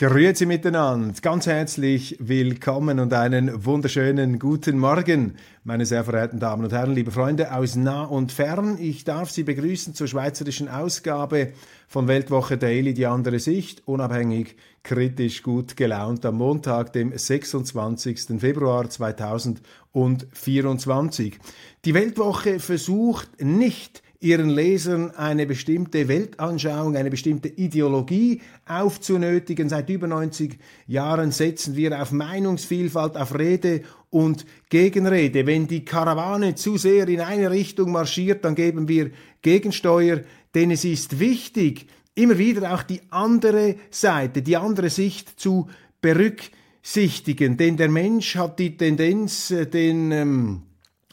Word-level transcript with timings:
Grüezi 0.00 0.46
miteinander, 0.46 1.12
ganz 1.20 1.46
herzlich 1.46 2.16
willkommen 2.20 3.00
und 3.00 3.12
einen 3.12 3.66
wunderschönen 3.66 4.38
guten 4.38 4.78
Morgen, 4.78 5.34
meine 5.62 5.84
sehr 5.84 6.04
verehrten 6.04 6.40
Damen 6.40 6.64
und 6.64 6.72
Herren, 6.72 6.94
liebe 6.94 7.10
Freunde 7.10 7.52
aus 7.52 7.76
nah 7.76 8.04
und 8.04 8.32
fern. 8.32 8.78
Ich 8.80 9.04
darf 9.04 9.28
Sie 9.28 9.42
begrüßen 9.42 9.92
zur 9.92 10.06
schweizerischen 10.06 10.70
Ausgabe 10.70 11.52
von 11.86 12.08
Weltwoche 12.08 12.56
Daily, 12.56 12.94
die 12.94 13.04
andere 13.04 13.40
Sicht, 13.40 13.86
unabhängig, 13.86 14.56
kritisch, 14.84 15.42
gut 15.42 15.76
gelaunt, 15.76 16.24
am 16.24 16.36
Montag, 16.36 16.94
dem 16.94 17.12
26. 17.14 18.40
Februar 18.40 18.88
2024. 18.88 21.38
Die 21.84 21.92
Weltwoche 21.92 22.58
versucht 22.58 23.42
nicht, 23.42 24.02
ihren 24.20 24.50
Lesern 24.50 25.10
eine 25.12 25.46
bestimmte 25.46 26.06
Weltanschauung, 26.06 26.94
eine 26.94 27.10
bestimmte 27.10 27.48
Ideologie 27.48 28.42
aufzunötigen. 28.66 29.70
Seit 29.70 29.88
über 29.88 30.06
90 30.06 30.58
Jahren 30.86 31.32
setzen 31.32 31.74
wir 31.74 32.00
auf 32.00 32.12
Meinungsvielfalt, 32.12 33.16
auf 33.16 33.38
Rede 33.38 33.80
und 34.10 34.44
Gegenrede. 34.68 35.46
Wenn 35.46 35.66
die 35.66 35.86
Karawane 35.86 36.54
zu 36.54 36.76
sehr 36.76 37.08
in 37.08 37.20
eine 37.20 37.50
Richtung 37.50 37.92
marschiert, 37.92 38.44
dann 38.44 38.54
geben 38.54 38.88
wir 38.88 39.10
Gegensteuer, 39.40 40.20
denn 40.54 40.70
es 40.70 40.84
ist 40.84 41.18
wichtig, 41.18 41.86
immer 42.14 42.36
wieder 42.36 42.74
auch 42.74 42.82
die 42.82 43.00
andere 43.08 43.76
Seite, 43.90 44.42
die 44.42 44.56
andere 44.56 44.90
Sicht 44.90 45.40
zu 45.40 45.68
berücksichtigen. 46.02 47.56
Denn 47.56 47.78
der 47.78 47.88
Mensch 47.88 48.36
hat 48.36 48.58
die 48.58 48.76
Tendenz, 48.76 49.50
äh, 49.50 49.66
den 49.66 50.10
ähm, 50.12 50.62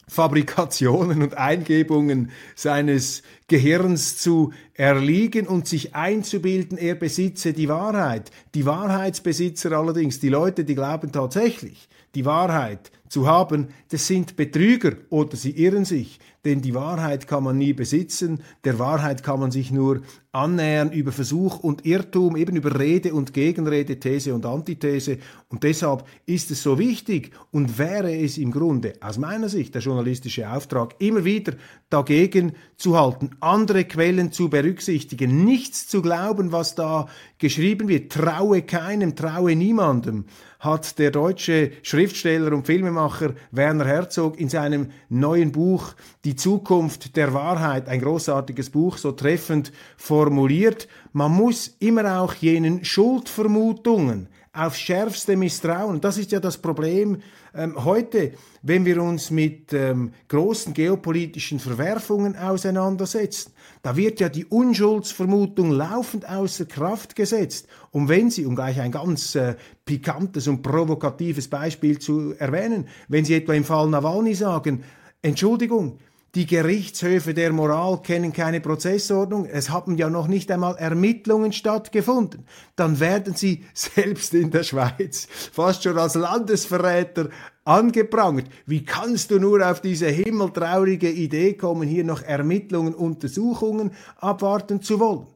Fabrikationen 0.09 1.21
und 1.21 1.37
Eingebungen 1.37 2.31
seines 2.55 3.23
Gehirns 3.47 4.17
zu 4.17 4.53
erliegen 4.73 5.47
und 5.47 5.67
sich 5.67 5.95
einzubilden, 5.95 6.77
er 6.77 6.95
besitze 6.95 7.53
die 7.53 7.67
Wahrheit. 7.67 8.31
Die 8.55 8.65
Wahrheitsbesitzer 8.65 9.73
allerdings, 9.73 10.19
die 10.19 10.29
Leute, 10.29 10.63
die 10.63 10.75
glauben 10.75 11.11
tatsächlich, 11.11 11.89
die 12.15 12.25
Wahrheit 12.25 12.91
zu 13.09 13.27
haben, 13.27 13.67
das 13.89 14.07
sind 14.07 14.35
Betrüger 14.35 14.93
oder 15.09 15.35
sie 15.35 15.51
irren 15.51 15.85
sich, 15.85 16.19
denn 16.47 16.61
die 16.61 16.73
Wahrheit 16.73 17.27
kann 17.27 17.43
man 17.43 17.57
nie 17.57 17.73
besitzen, 17.73 18.41
der 18.63 18.79
Wahrheit 18.79 19.21
kann 19.21 19.39
man 19.39 19.51
sich 19.51 19.69
nur 19.69 20.01
annähern 20.31 20.91
über 20.91 21.11
Versuch 21.11 21.59
und 21.59 21.85
Irrtum, 21.85 22.37
eben 22.37 22.55
über 22.55 22.79
Rede 22.79 23.13
und 23.13 23.33
Gegenrede, 23.33 23.99
These 23.99 24.33
und 24.33 24.45
Antithese. 24.45 25.17
Und 25.49 25.63
deshalb 25.63 26.05
ist 26.25 26.51
es 26.51 26.63
so 26.63 26.79
wichtig 26.79 27.31
und 27.51 27.77
wäre 27.77 28.15
es 28.15 28.37
im 28.37 28.51
Grunde 28.51 28.93
aus 29.01 29.17
meiner 29.17 29.49
Sicht 29.49 29.73
der 29.73 29.81
journalistische 29.81 30.49
Auftrag, 30.49 30.95
immer 30.99 31.25
wieder 31.25 31.53
dagegen 31.89 32.53
zu 32.77 32.97
halten, 32.97 33.31
andere 33.39 33.85
Quellen 33.85 34.31
zu 34.31 34.49
berücksichtigen, 34.49 35.43
nichts 35.43 35.87
zu 35.87 36.01
glauben, 36.01 36.51
was 36.51 36.75
da 36.75 37.07
geschrieben 37.39 37.87
wird. 37.87 38.11
Traue 38.11 38.61
keinem, 38.61 39.15
traue 39.15 39.55
niemandem 39.55 40.25
hat 40.59 40.97
der 40.97 41.11
deutsche 41.11 41.71
Schriftsteller 41.83 42.51
und 42.53 42.65
Filmemacher 42.65 43.33
Werner 43.51 43.85
Herzog 43.85 44.39
in 44.39 44.49
seinem 44.49 44.89
neuen 45.09 45.51
Buch 45.51 45.93
Die 46.25 46.35
Zukunft 46.37 47.15
der 47.15 47.33
Wahrheit, 47.33 47.89
ein 47.89 48.01
großartiges 48.01 48.69
Buch, 48.69 48.97
so 48.97 49.11
treffend 49.11 49.71
formuliert. 49.97 50.87
Man 51.11 51.31
muss 51.31 51.75
immer 51.79 52.21
auch 52.21 52.33
jenen 52.35 52.85
Schuldvermutungen 52.85 54.29
aufs 54.57 54.79
schärfste 54.79 55.35
misstrauen. 55.35 56.01
Das 56.01 56.17
ist 56.17 56.31
ja 56.31 56.39
das 56.39 56.57
Problem 56.57 57.21
ähm, 57.53 57.83
heute, 57.83 58.33
wenn 58.63 58.85
wir 58.85 59.01
uns 59.01 59.29
mit 59.29 59.71
ähm, 59.73 60.13
großen 60.27 60.73
geopolitischen 60.73 61.59
Verwerfungen 61.59 62.35
auseinandersetzen. 62.35 63.53
Da 63.83 63.95
wird 63.95 64.19
ja 64.19 64.29
die 64.29 64.45
Unschuldsvermutung 64.45 65.71
laufend 65.71 66.27
außer 66.27 66.65
Kraft 66.65 67.15
gesetzt. 67.15 67.67
Und 67.91 68.09
wenn 68.09 68.31
Sie, 68.31 68.45
um 68.45 68.55
gleich 68.55 68.79
ein 68.79 68.91
ganz 68.91 69.35
äh, 69.35 69.55
pikantes 69.85 70.47
und 70.47 70.63
provokatives 70.63 71.47
Beispiel 71.47 71.99
zu 71.99 72.33
erwähnen, 72.37 72.87
wenn 73.07 73.25
Sie 73.25 73.35
etwa 73.35 73.53
im 73.53 73.63
Fall 73.63 73.87
Nawalny 73.89 74.33
sagen, 74.33 74.83
Entschuldigung, 75.21 75.99
die 76.35 76.45
Gerichtshöfe 76.45 77.33
der 77.33 77.51
Moral 77.53 78.01
kennen 78.01 78.33
keine 78.33 78.61
Prozessordnung. 78.61 79.45
Es 79.45 79.69
haben 79.69 79.97
ja 79.97 80.09
noch 80.09 80.27
nicht 80.27 80.51
einmal 80.51 80.75
Ermittlungen 80.75 81.53
stattgefunden. 81.53 82.45
Dann 82.75 82.99
werden 82.99 83.33
sie 83.33 83.65
selbst 83.73 84.33
in 84.33 84.51
der 84.51 84.63
Schweiz 84.63 85.27
fast 85.51 85.83
schon 85.83 85.97
als 85.97 86.15
Landesverräter 86.15 87.29
angeprangert. 87.63 88.47
Wie 88.65 88.83
kannst 88.85 89.31
du 89.31 89.39
nur 89.39 89.67
auf 89.67 89.81
diese 89.81 90.07
himmeltraurige 90.07 91.09
Idee 91.09 91.53
kommen, 91.53 91.87
hier 91.87 92.03
noch 92.03 92.21
Ermittlungen, 92.21 92.93
Untersuchungen 92.93 93.91
abwarten 94.17 94.81
zu 94.81 94.99
wollen? 94.99 95.27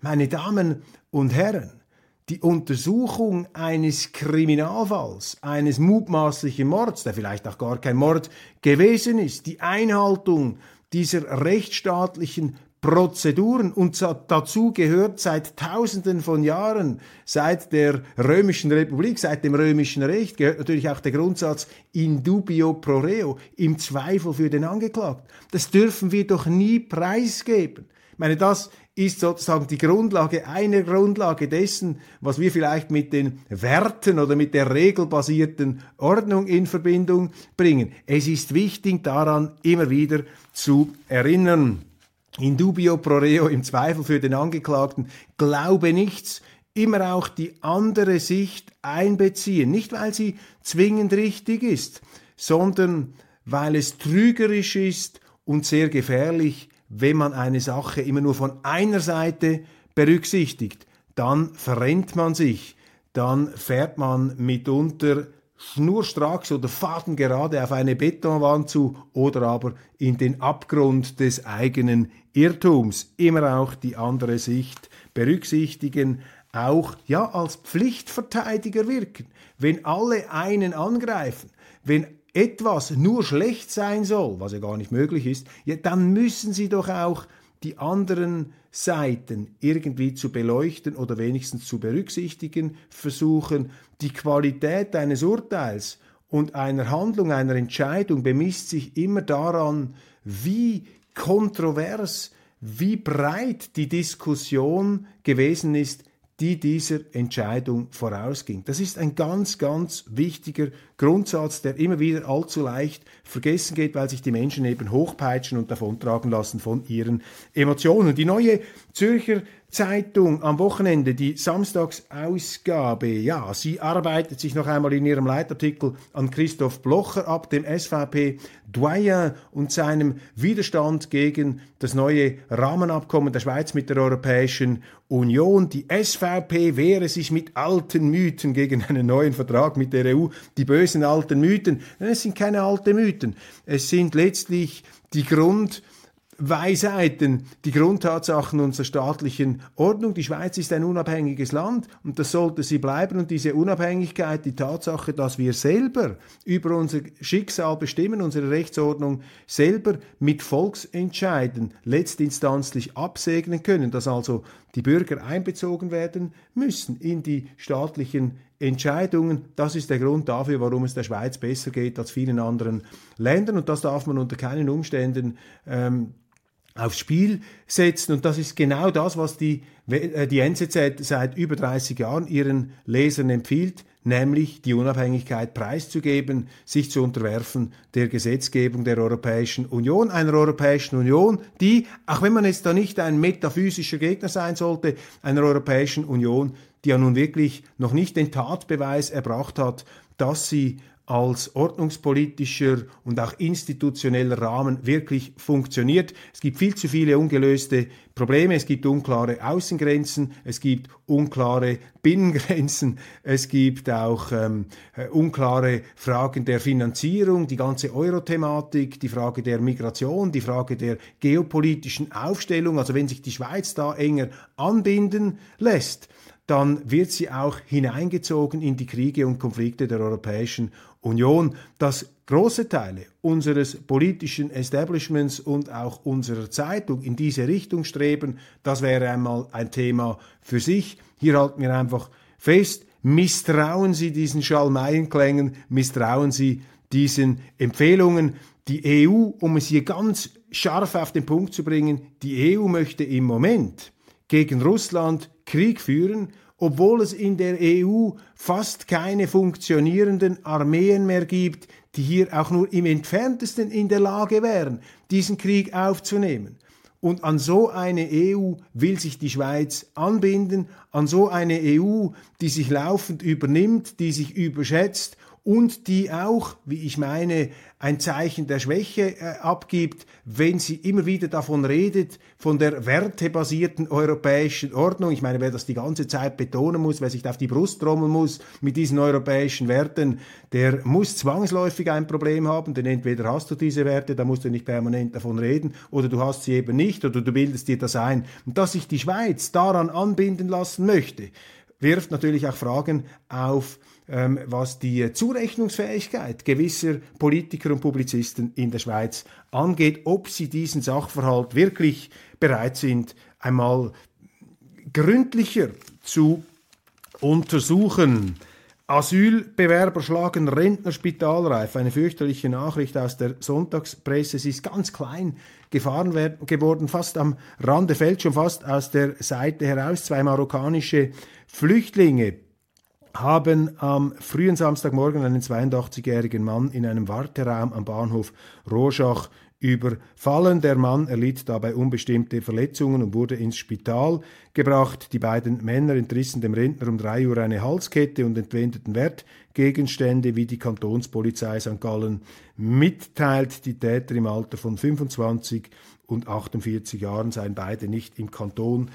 Meine 0.00 0.28
Damen 0.28 0.82
und 1.10 1.30
Herren, 1.30 1.77
die 2.28 2.40
Untersuchung 2.40 3.46
eines 3.54 4.12
Kriminalfalls, 4.12 5.38
eines 5.40 5.78
mutmaßlichen 5.78 6.68
Mords, 6.68 7.04
der 7.04 7.14
vielleicht 7.14 7.48
auch 7.48 7.58
gar 7.58 7.80
kein 7.80 7.96
Mord 7.96 8.28
gewesen 8.60 9.18
ist, 9.18 9.46
die 9.46 9.60
Einhaltung 9.60 10.58
dieser 10.92 11.44
rechtsstaatlichen 11.44 12.56
Prozeduren 12.80 13.72
und 13.72 14.00
dazu 14.28 14.72
gehört 14.72 15.18
seit 15.18 15.56
Tausenden 15.56 16.20
von 16.20 16.44
Jahren, 16.44 17.00
seit 17.24 17.72
der 17.72 18.02
Römischen 18.16 18.70
Republik, 18.70 19.18
seit 19.18 19.42
dem 19.42 19.56
römischen 19.56 20.04
Recht, 20.04 20.36
gehört 20.36 20.58
natürlich 20.58 20.88
auch 20.88 21.00
der 21.00 21.10
Grundsatz 21.10 21.66
in 21.92 22.22
dubio 22.22 22.74
pro 22.74 22.98
reo, 22.98 23.36
im 23.56 23.78
Zweifel 23.78 24.32
für 24.32 24.48
den 24.48 24.62
Angeklagten. 24.62 25.26
Das 25.50 25.70
dürfen 25.70 26.12
wir 26.12 26.24
doch 26.26 26.46
nie 26.46 26.78
preisgeben. 26.78 27.86
Meine, 28.18 28.36
das 28.36 28.70
ist 28.96 29.20
sozusagen 29.20 29.68
die 29.68 29.78
Grundlage, 29.78 30.48
eine 30.48 30.82
Grundlage 30.82 31.46
dessen, 31.46 32.00
was 32.20 32.40
wir 32.40 32.50
vielleicht 32.50 32.90
mit 32.90 33.12
den 33.12 33.38
Werten 33.48 34.18
oder 34.18 34.34
mit 34.34 34.54
der 34.54 34.74
regelbasierten 34.74 35.82
Ordnung 35.98 36.48
in 36.48 36.66
Verbindung 36.66 37.30
bringen. 37.56 37.92
Es 38.06 38.26
ist 38.26 38.54
wichtig, 38.54 39.04
daran 39.04 39.52
immer 39.62 39.88
wieder 39.88 40.24
zu 40.52 40.92
erinnern. 41.08 41.82
In 42.40 42.56
dubio 42.56 42.96
pro 42.96 43.18
reo, 43.18 43.46
im 43.46 43.62
Zweifel 43.62 44.02
für 44.02 44.18
den 44.18 44.34
Angeklagten, 44.34 45.08
glaube 45.36 45.92
nichts, 45.92 46.42
immer 46.74 47.14
auch 47.14 47.28
die 47.28 47.54
andere 47.60 48.18
Sicht 48.18 48.72
einbeziehen. 48.82 49.70
Nicht, 49.70 49.92
weil 49.92 50.12
sie 50.12 50.38
zwingend 50.62 51.12
richtig 51.12 51.62
ist, 51.62 52.00
sondern 52.36 53.14
weil 53.44 53.76
es 53.76 53.96
trügerisch 53.98 54.74
ist 54.74 55.20
und 55.44 55.66
sehr 55.66 55.88
gefährlich, 55.88 56.68
wenn 56.88 57.16
man 57.16 57.32
eine 57.32 57.60
Sache 57.60 58.00
immer 58.00 58.20
nur 58.20 58.34
von 58.34 58.52
einer 58.62 59.00
Seite 59.00 59.60
berücksichtigt, 59.94 60.86
dann 61.14 61.54
verrennt 61.54 62.16
man 62.16 62.34
sich, 62.34 62.76
dann 63.12 63.48
fährt 63.48 63.98
man 63.98 64.34
mitunter 64.36 65.26
schnurstracks 65.56 66.52
oder 66.52 66.68
fadengerade 66.68 67.62
auf 67.62 67.72
eine 67.72 67.96
Betonwand 67.96 68.70
zu 68.70 68.96
oder 69.12 69.42
aber 69.42 69.74
in 69.98 70.16
den 70.16 70.40
Abgrund 70.40 71.18
des 71.18 71.44
eigenen 71.44 72.12
Irrtums. 72.32 73.12
Immer 73.16 73.58
auch 73.58 73.74
die 73.74 73.96
andere 73.96 74.38
Sicht 74.38 74.88
berücksichtigen, 75.14 76.20
auch 76.52 76.96
ja 77.06 77.28
als 77.32 77.56
Pflichtverteidiger 77.56 78.86
wirken. 78.86 79.26
Wenn 79.58 79.84
alle 79.84 80.30
einen 80.30 80.72
angreifen, 80.72 81.50
wenn 81.82 82.06
etwas 82.38 82.92
nur 82.92 83.24
schlecht 83.24 83.72
sein 83.72 84.04
soll, 84.04 84.38
was 84.38 84.52
ja 84.52 84.60
gar 84.60 84.76
nicht 84.76 84.92
möglich 84.92 85.26
ist, 85.26 85.48
ja, 85.64 85.74
dann 85.74 86.12
müssen 86.12 86.52
Sie 86.52 86.68
doch 86.68 86.88
auch 86.88 87.26
die 87.64 87.78
anderen 87.78 88.52
Seiten 88.70 89.56
irgendwie 89.58 90.14
zu 90.14 90.30
beleuchten 90.30 90.94
oder 90.94 91.18
wenigstens 91.18 91.66
zu 91.66 91.80
berücksichtigen 91.80 92.76
versuchen. 92.90 93.70
Die 94.00 94.12
Qualität 94.12 94.94
eines 94.94 95.24
Urteils 95.24 95.98
und 96.28 96.54
einer 96.54 96.90
Handlung, 96.90 97.32
einer 97.32 97.56
Entscheidung 97.56 98.22
bemisst 98.22 98.68
sich 98.68 98.96
immer 98.96 99.22
daran, 99.22 99.94
wie 100.22 100.84
kontrovers, 101.16 102.30
wie 102.60 102.94
breit 102.94 103.74
die 103.76 103.88
Diskussion 103.88 105.08
gewesen 105.24 105.74
ist, 105.74 106.04
die 106.38 106.60
dieser 106.60 107.00
Entscheidung 107.12 107.88
vorausging. 107.90 108.62
Das 108.64 108.78
ist 108.78 108.96
ein 108.96 109.16
ganz, 109.16 109.58
ganz 109.58 110.04
wichtiger 110.08 110.68
Grundsatz, 110.98 111.62
der 111.62 111.76
immer 111.78 112.00
wieder 112.00 112.28
allzu 112.28 112.62
leicht 112.62 113.04
vergessen 113.24 113.74
geht, 113.74 113.94
weil 113.94 114.10
sich 114.10 114.20
die 114.20 114.32
Menschen 114.32 114.64
eben 114.64 114.90
hochpeitschen 114.90 115.56
und 115.56 115.70
davontragen 115.70 116.30
lassen 116.30 116.58
von 116.60 116.84
ihren 116.88 117.22
Emotionen. 117.54 118.14
Die 118.14 118.24
neue 118.24 118.60
Zürcher 118.92 119.42
Zeitung 119.70 120.42
am 120.42 120.58
Wochenende, 120.58 121.14
die 121.14 121.36
Samstagsausgabe, 121.36 123.06
ja, 123.06 123.52
sie 123.52 123.80
arbeitet 123.80 124.40
sich 124.40 124.54
noch 124.54 124.66
einmal 124.66 124.94
in 124.94 125.04
ihrem 125.04 125.26
Leitartikel 125.26 125.94
an 126.14 126.30
Christoph 126.30 126.80
Blocher 126.80 127.28
ab, 127.28 127.50
dem 127.50 127.64
SVP 127.66 128.38
Doyen 128.66 129.32
und 129.50 129.70
seinem 129.70 130.16
Widerstand 130.34 131.10
gegen 131.10 131.60
das 131.80 131.94
neue 131.94 132.38
Rahmenabkommen 132.48 133.32
der 133.32 133.40
Schweiz 133.40 133.74
mit 133.74 133.90
der 133.90 133.98
Europäischen 133.98 134.82
Union. 135.08 135.68
Die 135.68 135.86
SVP 135.90 136.76
wehre 136.76 137.08
sich 137.08 137.30
mit 137.30 137.56
alten 137.56 138.08
Mythen 138.08 138.54
gegen 138.54 138.84
einen 138.84 139.06
neuen 139.06 139.34
Vertrag 139.34 139.76
mit 139.76 139.92
der 139.92 140.16
EU. 140.16 140.28
Die 140.56 140.64
bösen 140.88 141.04
alten 141.04 141.40
Mythen. 141.40 141.80
Es 141.98 142.22
sind 142.22 142.34
keine 142.34 142.62
alten 142.62 142.96
Mythen. 142.96 143.36
Es 143.66 143.90
sind 143.90 144.14
letztlich 144.14 144.84
die 145.12 145.24
Grund, 145.24 145.82
Weisheiten, 146.40 147.46
die 147.64 147.72
Grundtatsachen 147.72 148.60
unserer 148.60 148.84
staatlichen 148.84 149.60
Ordnung. 149.74 150.14
Die 150.14 150.22
Schweiz 150.22 150.56
ist 150.56 150.72
ein 150.72 150.84
unabhängiges 150.84 151.50
Land 151.50 151.88
und 152.04 152.20
das 152.20 152.30
sollte 152.30 152.62
sie 152.62 152.78
bleiben. 152.78 153.18
Und 153.18 153.30
diese 153.32 153.54
Unabhängigkeit, 153.54 154.44
die 154.44 154.54
Tatsache, 154.54 155.12
dass 155.12 155.36
wir 155.36 155.52
selber 155.52 156.16
über 156.44 156.76
unser 156.76 157.00
Schicksal 157.20 157.76
bestimmen, 157.76 158.22
unsere 158.22 158.50
Rechtsordnung 158.50 159.22
selber 159.48 159.98
mit 160.20 160.42
Volksentscheiden 160.42 161.74
letztinstanzlich 161.84 162.96
absegnen 162.96 163.64
können, 163.64 163.90
dass 163.90 164.06
also 164.06 164.44
die 164.76 164.82
Bürger 164.82 165.24
einbezogen 165.24 165.90
werden 165.90 166.32
müssen 166.54 166.98
in 167.00 167.24
die 167.24 167.48
staatlichen 167.56 168.38
Entscheidungen. 168.60 169.46
Das 169.56 169.76
ist 169.76 169.90
der 169.90 169.98
Grund 169.98 170.28
dafür, 170.28 170.60
warum 170.60 170.84
es 170.84 170.94
der 170.94 171.04
Schweiz 171.04 171.38
besser 171.38 171.70
geht 171.70 171.98
als 171.98 172.10
vielen 172.10 172.38
anderen 172.38 172.82
Ländern. 173.16 173.56
Und 173.56 173.68
das 173.68 173.82
darf 173.82 174.06
man 174.06 174.18
unter 174.18 174.36
keinen 174.36 174.68
Umständen 174.68 175.38
ähm, 175.66 176.14
aufs 176.78 176.98
Spiel 176.98 177.40
setzen. 177.66 178.12
Und 178.12 178.24
das 178.24 178.38
ist 178.38 178.56
genau 178.56 178.90
das, 178.90 179.16
was 179.16 179.36
die, 179.36 179.62
äh, 179.88 180.26
die 180.26 180.40
NZZ 180.40 181.04
seit 181.04 181.36
über 181.36 181.56
30 181.56 181.98
Jahren 181.98 182.26
ihren 182.28 182.72
Lesern 182.86 183.30
empfiehlt, 183.30 183.84
nämlich 184.04 184.62
die 184.62 184.74
Unabhängigkeit 184.74 185.54
preiszugeben, 185.54 186.48
sich 186.64 186.90
zu 186.90 187.02
unterwerfen 187.02 187.72
der 187.94 188.08
Gesetzgebung 188.08 188.84
der 188.84 188.98
Europäischen 188.98 189.66
Union, 189.66 190.10
einer 190.10 190.32
Europäischen 190.32 190.96
Union, 190.96 191.40
die, 191.60 191.86
auch 192.06 192.22
wenn 192.22 192.32
man 192.32 192.44
jetzt 192.44 192.64
da 192.64 192.72
nicht 192.72 192.98
ein 193.00 193.20
metaphysischer 193.20 193.98
Gegner 193.98 194.28
sein 194.28 194.56
sollte, 194.56 194.94
einer 195.22 195.42
Europäischen 195.42 196.04
Union, 196.04 196.54
die 196.84 196.90
ja 196.90 196.98
nun 196.98 197.14
wirklich 197.14 197.64
noch 197.76 197.92
nicht 197.92 198.16
den 198.16 198.30
Tatbeweis 198.30 199.10
erbracht 199.10 199.58
hat, 199.58 199.84
dass 200.16 200.48
sie 200.48 200.78
als 201.08 201.56
ordnungspolitischer 201.56 202.82
und 203.02 203.18
auch 203.18 203.32
institutioneller 203.38 204.42
Rahmen 204.42 204.86
wirklich 204.86 205.32
funktioniert. 205.38 206.12
Es 206.34 206.40
gibt 206.40 206.58
viel 206.58 206.74
zu 206.74 206.86
viele 206.86 207.18
ungelöste 207.18 207.86
Probleme, 208.14 208.54
es 208.54 208.66
gibt 208.66 208.84
unklare 208.84 209.42
Außengrenzen, 209.42 210.32
es 210.44 210.60
gibt 210.60 210.90
unklare 211.06 211.78
Binnengrenzen, 212.02 212.98
es 213.22 213.48
gibt 213.48 213.88
auch 213.88 214.32
ähm, 214.32 214.66
äh, 214.96 215.08
unklare 215.08 215.80
Fragen 215.96 216.44
der 216.44 216.60
Finanzierung, 216.60 217.46
die 217.46 217.56
ganze 217.56 217.94
Euro-Thematik, 217.94 219.00
die 219.00 219.08
Frage 219.08 219.42
der 219.42 219.60
Migration, 219.60 220.30
die 220.30 220.42
Frage 220.42 220.76
der 220.76 220.98
geopolitischen 221.20 222.12
Aufstellung. 222.12 222.78
Also 222.78 222.92
wenn 222.92 223.08
sich 223.08 223.22
die 223.22 223.32
Schweiz 223.32 223.72
da 223.72 223.94
enger 223.94 224.28
anbinden 224.56 225.38
lässt, 225.56 226.10
dann 226.48 226.90
wird 226.90 227.10
sie 227.10 227.30
auch 227.30 227.58
hineingezogen 227.66 228.62
in 228.62 228.76
die 228.76 228.86
Kriege 228.86 229.26
und 229.26 229.38
Konflikte 229.38 229.86
der 229.86 230.00
Europäischen 230.00 230.72
Union, 231.02 231.54
dass 231.78 232.06
große 232.24 232.70
Teile 232.70 233.04
unseres 233.20 233.76
politischen 233.76 234.50
Establishments 234.50 235.40
und 235.40 235.70
auch 235.70 236.06
unserer 236.06 236.50
Zeitung 236.50 237.02
in 237.02 237.16
diese 237.16 237.46
Richtung 237.46 237.84
streben, 237.84 238.38
das 238.62 238.80
wäre 238.80 239.10
einmal 239.10 239.46
ein 239.52 239.70
Thema 239.70 240.18
für 240.40 240.58
sich. 240.58 240.96
Hier 241.18 241.38
halten 241.38 241.60
wir 241.60 241.74
einfach 241.76 242.08
fest, 242.38 242.86
misstrauen 243.02 243.92
Sie 243.92 244.10
diesen 244.10 244.42
Schalmeienklängen, 244.42 245.54
misstrauen 245.68 246.32
Sie 246.32 246.62
diesen 246.92 247.40
Empfehlungen. 247.58 248.36
Die 248.68 249.06
EU, 249.06 249.32
um 249.40 249.58
es 249.58 249.66
hier 249.66 249.84
ganz 249.84 250.30
scharf 250.50 250.94
auf 250.94 251.12
den 251.12 251.26
Punkt 251.26 251.52
zu 251.52 251.62
bringen, 251.62 252.00
die 252.22 252.56
EU 252.56 252.68
möchte 252.68 253.04
im 253.04 253.24
Moment 253.24 253.92
gegen 254.28 254.62
Russland 254.62 255.30
Krieg 255.48 255.80
führen, 255.80 256.28
obwohl 256.58 257.00
es 257.00 257.12
in 257.12 257.36
der 257.36 257.56
EU 257.60 258.10
fast 258.34 258.86
keine 258.88 259.26
funktionierenden 259.26 260.44
Armeen 260.44 261.06
mehr 261.06 261.24
gibt, 261.24 261.68
die 261.94 262.02
hier 262.02 262.28
auch 262.32 262.50
nur 262.50 262.72
im 262.72 262.86
entferntesten 262.86 263.70
in 263.70 263.88
der 263.88 264.00
Lage 264.00 264.42
wären, 264.42 264.80
diesen 265.10 265.38
Krieg 265.38 265.74
aufzunehmen. 265.74 266.58
Und 267.00 267.22
an 267.22 267.38
so 267.38 267.68
eine 267.68 268.08
EU 268.12 268.54
will 268.74 268.98
sich 268.98 269.18
die 269.18 269.30
Schweiz 269.30 269.86
anbinden, 269.94 270.68
an 270.90 271.06
so 271.06 271.28
eine 271.28 271.60
EU, 271.62 272.08
die 272.40 272.48
sich 272.48 272.70
laufend 272.70 273.22
übernimmt, 273.22 274.00
die 274.00 274.10
sich 274.10 274.36
überschätzt 274.36 275.16
und 275.48 275.86
die 275.88 276.12
auch, 276.12 276.56
wie 276.66 276.84
ich 276.84 276.98
meine, 276.98 277.48
ein 277.78 278.00
Zeichen 278.00 278.46
der 278.46 278.58
Schwäche 278.58 279.18
äh, 279.18 279.38
abgibt, 279.40 280.06
wenn 280.26 280.58
sie 280.58 280.74
immer 280.74 281.06
wieder 281.06 281.28
davon 281.28 281.64
redet, 281.64 282.18
von 282.36 282.58
der 282.58 282.84
wertebasierten 282.84 283.88
europäischen 283.88 284.74
Ordnung. 284.74 285.10
Ich 285.10 285.22
meine, 285.22 285.40
wer 285.40 285.50
das 285.50 285.64
die 285.64 285.72
ganze 285.72 286.06
Zeit 286.06 286.36
betonen 286.36 286.82
muss, 286.82 287.00
wer 287.00 287.08
sich 287.08 287.26
auf 287.26 287.38
die 287.38 287.46
Brust 287.46 287.80
trommeln 287.80 288.12
muss 288.12 288.40
mit 288.60 288.76
diesen 288.76 288.98
europäischen 288.98 289.68
Werten, 289.68 290.20
der 290.52 290.84
muss 290.84 291.16
zwangsläufig 291.16 291.90
ein 291.90 292.06
Problem 292.06 292.46
haben, 292.46 292.74
denn 292.74 292.84
entweder 292.84 293.32
hast 293.32 293.50
du 293.50 293.54
diese 293.54 293.86
Werte, 293.86 294.14
da 294.14 294.26
musst 294.26 294.44
du 294.44 294.50
nicht 294.50 294.66
permanent 294.66 295.14
davon 295.14 295.38
reden, 295.38 295.72
oder 295.90 296.10
du 296.10 296.20
hast 296.20 296.44
sie 296.44 296.52
eben 296.52 296.76
nicht, 296.76 297.06
oder 297.06 297.22
du 297.22 297.32
bildest 297.32 297.68
dir 297.68 297.78
das 297.78 297.96
ein. 297.96 298.26
Und 298.44 298.58
dass 298.58 298.72
sich 298.72 298.86
die 298.86 298.98
Schweiz 298.98 299.50
daran 299.50 299.88
anbinden 299.88 300.48
lassen 300.48 300.84
möchte, 300.84 301.30
wirft 301.80 302.10
natürlich 302.10 302.46
auch 302.46 302.54
Fragen 302.54 303.04
auf, 303.30 303.78
ähm, 304.08 304.38
was 304.46 304.78
die 304.78 305.12
Zurechnungsfähigkeit 305.12 306.44
gewisser 306.44 306.96
Politiker 307.18 307.72
und 307.72 307.80
Publizisten 307.80 308.52
in 308.54 308.70
der 308.70 308.78
Schweiz 308.78 309.24
angeht, 309.50 310.02
ob 310.04 310.28
sie 310.28 310.48
diesen 310.48 310.82
Sachverhalt 310.82 311.54
wirklich 311.54 312.10
bereit 312.40 312.76
sind, 312.76 313.14
einmal 313.38 313.92
gründlicher 314.92 315.68
zu 316.02 316.42
untersuchen. 317.20 318.36
Asylbewerber 318.86 320.00
schlagen 320.00 320.48
Rentnerspitalreif. 320.48 321.76
Eine 321.76 321.90
fürchterliche 321.90 322.48
Nachricht 322.48 322.96
aus 322.96 323.18
der 323.18 323.34
Sonntagspresse. 323.38 324.38
Sie 324.38 324.48
ist 324.48 324.62
ganz 324.62 324.94
klein 324.94 325.36
gefahren 325.68 326.14
geworden, 326.46 326.88
fast 326.88 327.18
am 327.18 327.36
Rande, 327.60 327.94
fällt 327.94 328.22
schon 328.22 328.32
fast 328.32 328.64
aus 328.64 328.90
der 328.90 329.16
Seite 329.20 329.66
heraus. 329.66 330.04
Zwei 330.04 330.22
marokkanische 330.22 331.10
Flüchtlinge 331.46 332.47
haben 333.20 333.70
am 333.80 334.14
frühen 334.20 334.56
Samstagmorgen 334.56 335.24
einen 335.24 335.40
82-jährigen 335.40 336.44
Mann 336.44 336.70
in 336.70 336.86
einem 336.86 337.08
Warteraum 337.08 337.72
am 337.72 337.84
Bahnhof 337.84 338.32
Rorschach 338.70 339.28
überfallen. 339.60 340.60
Der 340.60 340.76
Mann 340.76 341.08
erlitt 341.08 341.48
dabei 341.48 341.74
unbestimmte 341.74 342.40
Verletzungen 342.42 343.02
und 343.02 343.14
wurde 343.14 343.34
ins 343.34 343.56
Spital 343.56 344.20
gebracht. 344.54 345.12
Die 345.12 345.18
beiden 345.18 345.64
Männer 345.64 345.94
entrissen 345.94 346.40
dem 346.40 346.54
Rentner 346.54 346.88
um 346.88 346.98
drei 346.98 347.26
Uhr 347.26 347.38
eine 347.38 347.62
Halskette 347.62 348.24
und 348.24 348.38
entwendeten 348.38 348.94
Wertgegenstände, 348.94 350.36
wie 350.36 350.46
die 350.46 350.58
Kantonspolizei 350.58 351.58
St. 351.58 351.80
Gallen 351.80 352.22
mitteilt. 352.56 353.66
Die 353.66 353.78
Täter 353.78 354.14
im 354.14 354.28
Alter 354.28 354.56
von 354.56 354.78
25 354.78 355.70
und 356.06 356.28
48 356.28 357.00
Jahren 357.00 357.32
seien 357.32 357.54
beide 357.54 357.88
nicht 357.88 358.18
im 358.18 358.30
Kanton 358.30 358.90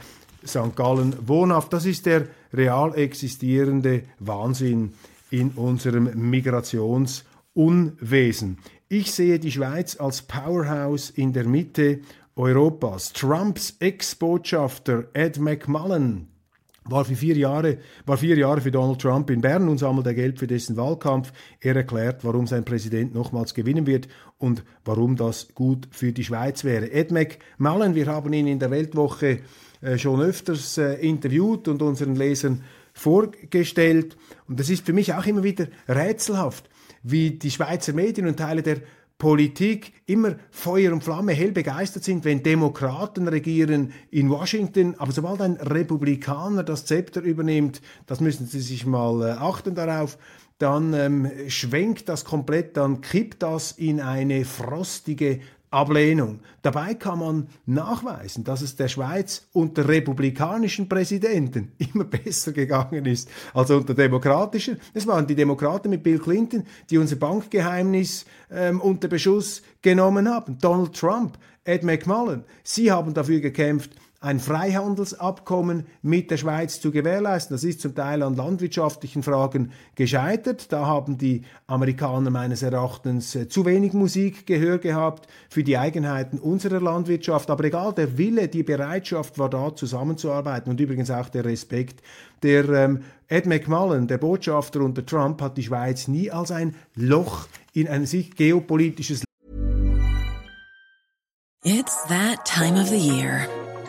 St. 0.46 0.76
Gallen 0.76 1.16
wohnhaft. 1.26 1.74
Das 1.74 1.86
ist 1.86 2.06
der 2.06 2.28
real 2.54 2.96
existierende 2.96 4.04
Wahnsinn 4.20 4.94
in 5.30 5.52
unserem 5.52 6.30
Migrationsunwesen. 6.30 8.58
Ich 8.90 9.12
sehe 9.12 9.40
die 9.40 9.52
Schweiz 9.52 10.00
als 10.00 10.22
Powerhouse 10.22 11.10
in 11.10 11.34
der 11.34 11.46
Mitte 11.46 12.00
Europas. 12.36 13.14
Trumps 13.14 13.76
Ex-Botschafter 13.80 15.06
Ed 15.14 15.40
McMullen 15.40 16.28
war 16.86 17.06
für 17.06 17.16
vier 17.16 17.38
Jahre, 17.38 17.78
war 18.06 18.18
vier 18.18 18.38
Jahre 18.38 18.62
für 18.62 18.72
Donald 18.72 19.02
Trump 19.02 19.30
in 19.30 19.42
Bern 19.42 19.70
und 19.70 19.78
sammelt 19.78 20.06
er 20.06 20.14
Geld 20.14 20.40
für 20.40 20.48
dessen 20.48 20.78
Wahlkampf. 20.78 21.32
Er 21.60 21.76
erklärt, 21.76 22.24
warum 22.24 22.48
sein 22.48 22.66
Präsident 22.66 23.14
nochmals 23.14 23.54
gewinnen 23.54 23.88
wird 23.88 24.08
und 24.38 24.64
warum 24.84 25.16
das 25.16 25.54
gut 25.54 25.88
für 25.92 26.12
die 26.12 26.24
Schweiz 26.24 26.64
wäre. 26.64 26.92
Ed 26.92 27.12
McMullen, 27.12 27.96
wir 27.96 28.08
haben 28.08 28.34
ihn 28.34 28.48
in 28.48 28.60
der 28.60 28.72
Weltwoche 28.72 29.40
schon 29.98 30.22
öfters 30.22 30.78
äh, 30.78 30.94
interviewt 30.96 31.68
und 31.68 31.82
unseren 31.82 32.16
Lesern 32.16 32.63
vorgestellt. 32.94 34.16
Und 34.48 34.60
das 34.60 34.70
ist 34.70 34.86
für 34.86 34.94
mich 34.94 35.13
auch 35.13 35.25
immer 35.25 35.44
wieder 35.44 35.68
rätselhaft, 35.88 36.70
wie 37.02 37.32
die 37.32 37.52
Schweizer 37.52 37.94
Medien 37.94 38.28
und 38.28 38.38
Teile 38.38 38.62
der 38.62 38.78
Politik 39.18 39.94
immer 40.06 40.36
Feuer 40.52 40.92
und 40.92 41.04
Flamme 41.04 41.32
hell 41.32 41.52
begeistert 41.52 42.04
sind, 42.04 42.25
wenn 42.25 42.44
Demokraten 42.44 43.28
regieren 43.28 43.94
in 44.12 44.30
Washington, 44.30 44.96
aber 44.98 45.12
sobald 45.12 45.42
ein 45.42 45.54
Republikaner 45.54 46.63
das 46.63 46.86
Zepter 46.86 47.22
übernimmt, 47.22 47.82
das 48.06 48.20
müssen 48.20 48.48
Sie 48.48 48.60
sich 48.60 48.86
mal 48.86 49.22
äh, 49.22 49.32
achten 49.32 49.75
darauf, 49.75 50.18
dann 50.58 50.94
ähm, 50.94 51.32
schwenkt 51.48 52.10
das 52.10 52.25
komplett, 52.25 52.75
dann 52.75 53.02
kippt 53.02 53.44
das 53.44 53.72
in 53.72 54.02
eine 54.02 54.46
frostige 54.46 55.40
Ablehnung. 55.74 56.39
Dabei 56.62 56.94
kann 56.94 57.20
man 57.20 57.48
nachweisen, 57.65 58.44
dass 58.44 58.62
es 58.62 58.75
der 58.75 58.88
Schweiz 58.88 59.48
unter 59.51 59.88
republikanischen 59.88 60.88
Präsidenten 60.88 61.72
immer 61.77 62.03
besser 62.03 62.51
gegangen 62.51 63.06
ist 63.06 63.30
als 63.53 63.72
unter 63.72 63.94
demokratischen. 63.94 64.80
Es 64.94 65.08
waren 65.08 65.27
die 65.27 65.36
Demokraten 65.36 65.89
mit 65.89 66.03
Bill 66.03 66.20
Clinton, 66.20 66.65
die 66.89 66.98
unser 66.98 67.15
Bankgeheimnis 67.15 68.25
ähm, 68.51 68.80
unter 68.80 69.08
Beschuss 69.08 69.63
genommen 69.82 70.30
haben. 70.30 70.58
Donald 70.60 70.94
Trump, 70.94 71.38
Ed 71.63 71.84
McMullen, 71.84 72.44
sie 72.63 72.92
haben 72.92 73.13
dafür 73.13 73.39
gekämpft, 73.39 73.92
ein 74.24 74.39
Freihandelsabkommen 74.39 75.86
mit 76.01 76.32
der 76.32 76.38
Schweiz 76.38 76.80
zu 76.80 76.92
gewährleisten. 76.92 77.53
Das 77.53 77.65
ist 77.65 77.82
zum 77.82 77.94
Teil 77.94 78.24
an 78.24 78.38
landwirtschaftlichen 78.38 79.22
Fragen 79.22 79.74
gescheitert. 79.96 80.72
Da 80.72 80.86
haben 80.86 81.18
die 81.18 81.42
Amerikaner 81.68 82.30
meines 82.30 82.63
Erachtens 82.63 83.36
äh, 83.36 83.50
zu 83.50 83.65
wenig 83.65 83.92
Musikgehör 83.92 84.77
gehabt 84.77 85.27
für 85.50 85.65
die 85.65 85.77
Eigenheiten 85.77 86.39
unserer 86.39 86.80
Landwirtschaft. 86.80 87.50
Aber 87.50 87.65
egal, 87.65 87.92
der 87.92 88.18
Wille, 88.18 88.48
die 88.48 88.63
Bereitschaft 88.63 89.38
war 89.39 89.50
da, 89.50 89.75
zusammenzuarbeiten 89.75 90.72
und 90.72 90.80
übrigens 90.80 91.12
auch 91.12 91.27
der 91.27 91.44
Respekt. 91.44 92.01
Der 92.44 92.70
ähm, 92.70 93.03
Ed 93.27 93.46
McMullen, 93.46 94.08
der 94.08 94.20
Botschafter 94.20 94.80
unter 94.80 95.06
Trump, 95.06 95.42
hat 95.42 95.58
die 95.58 95.63
Schweiz 95.63 96.08
nie 96.08 96.32
als 96.32 96.51
ein 96.51 96.75
Loch 96.96 97.48
in 97.74 97.89
ein 97.89 98.06
sich 98.06 98.34
geopolitisches 98.38 99.25
It's 101.65 102.08
that 102.08 102.46
time 102.46 102.80
of 102.80 102.88
the 102.88 102.98
year. 102.98 103.48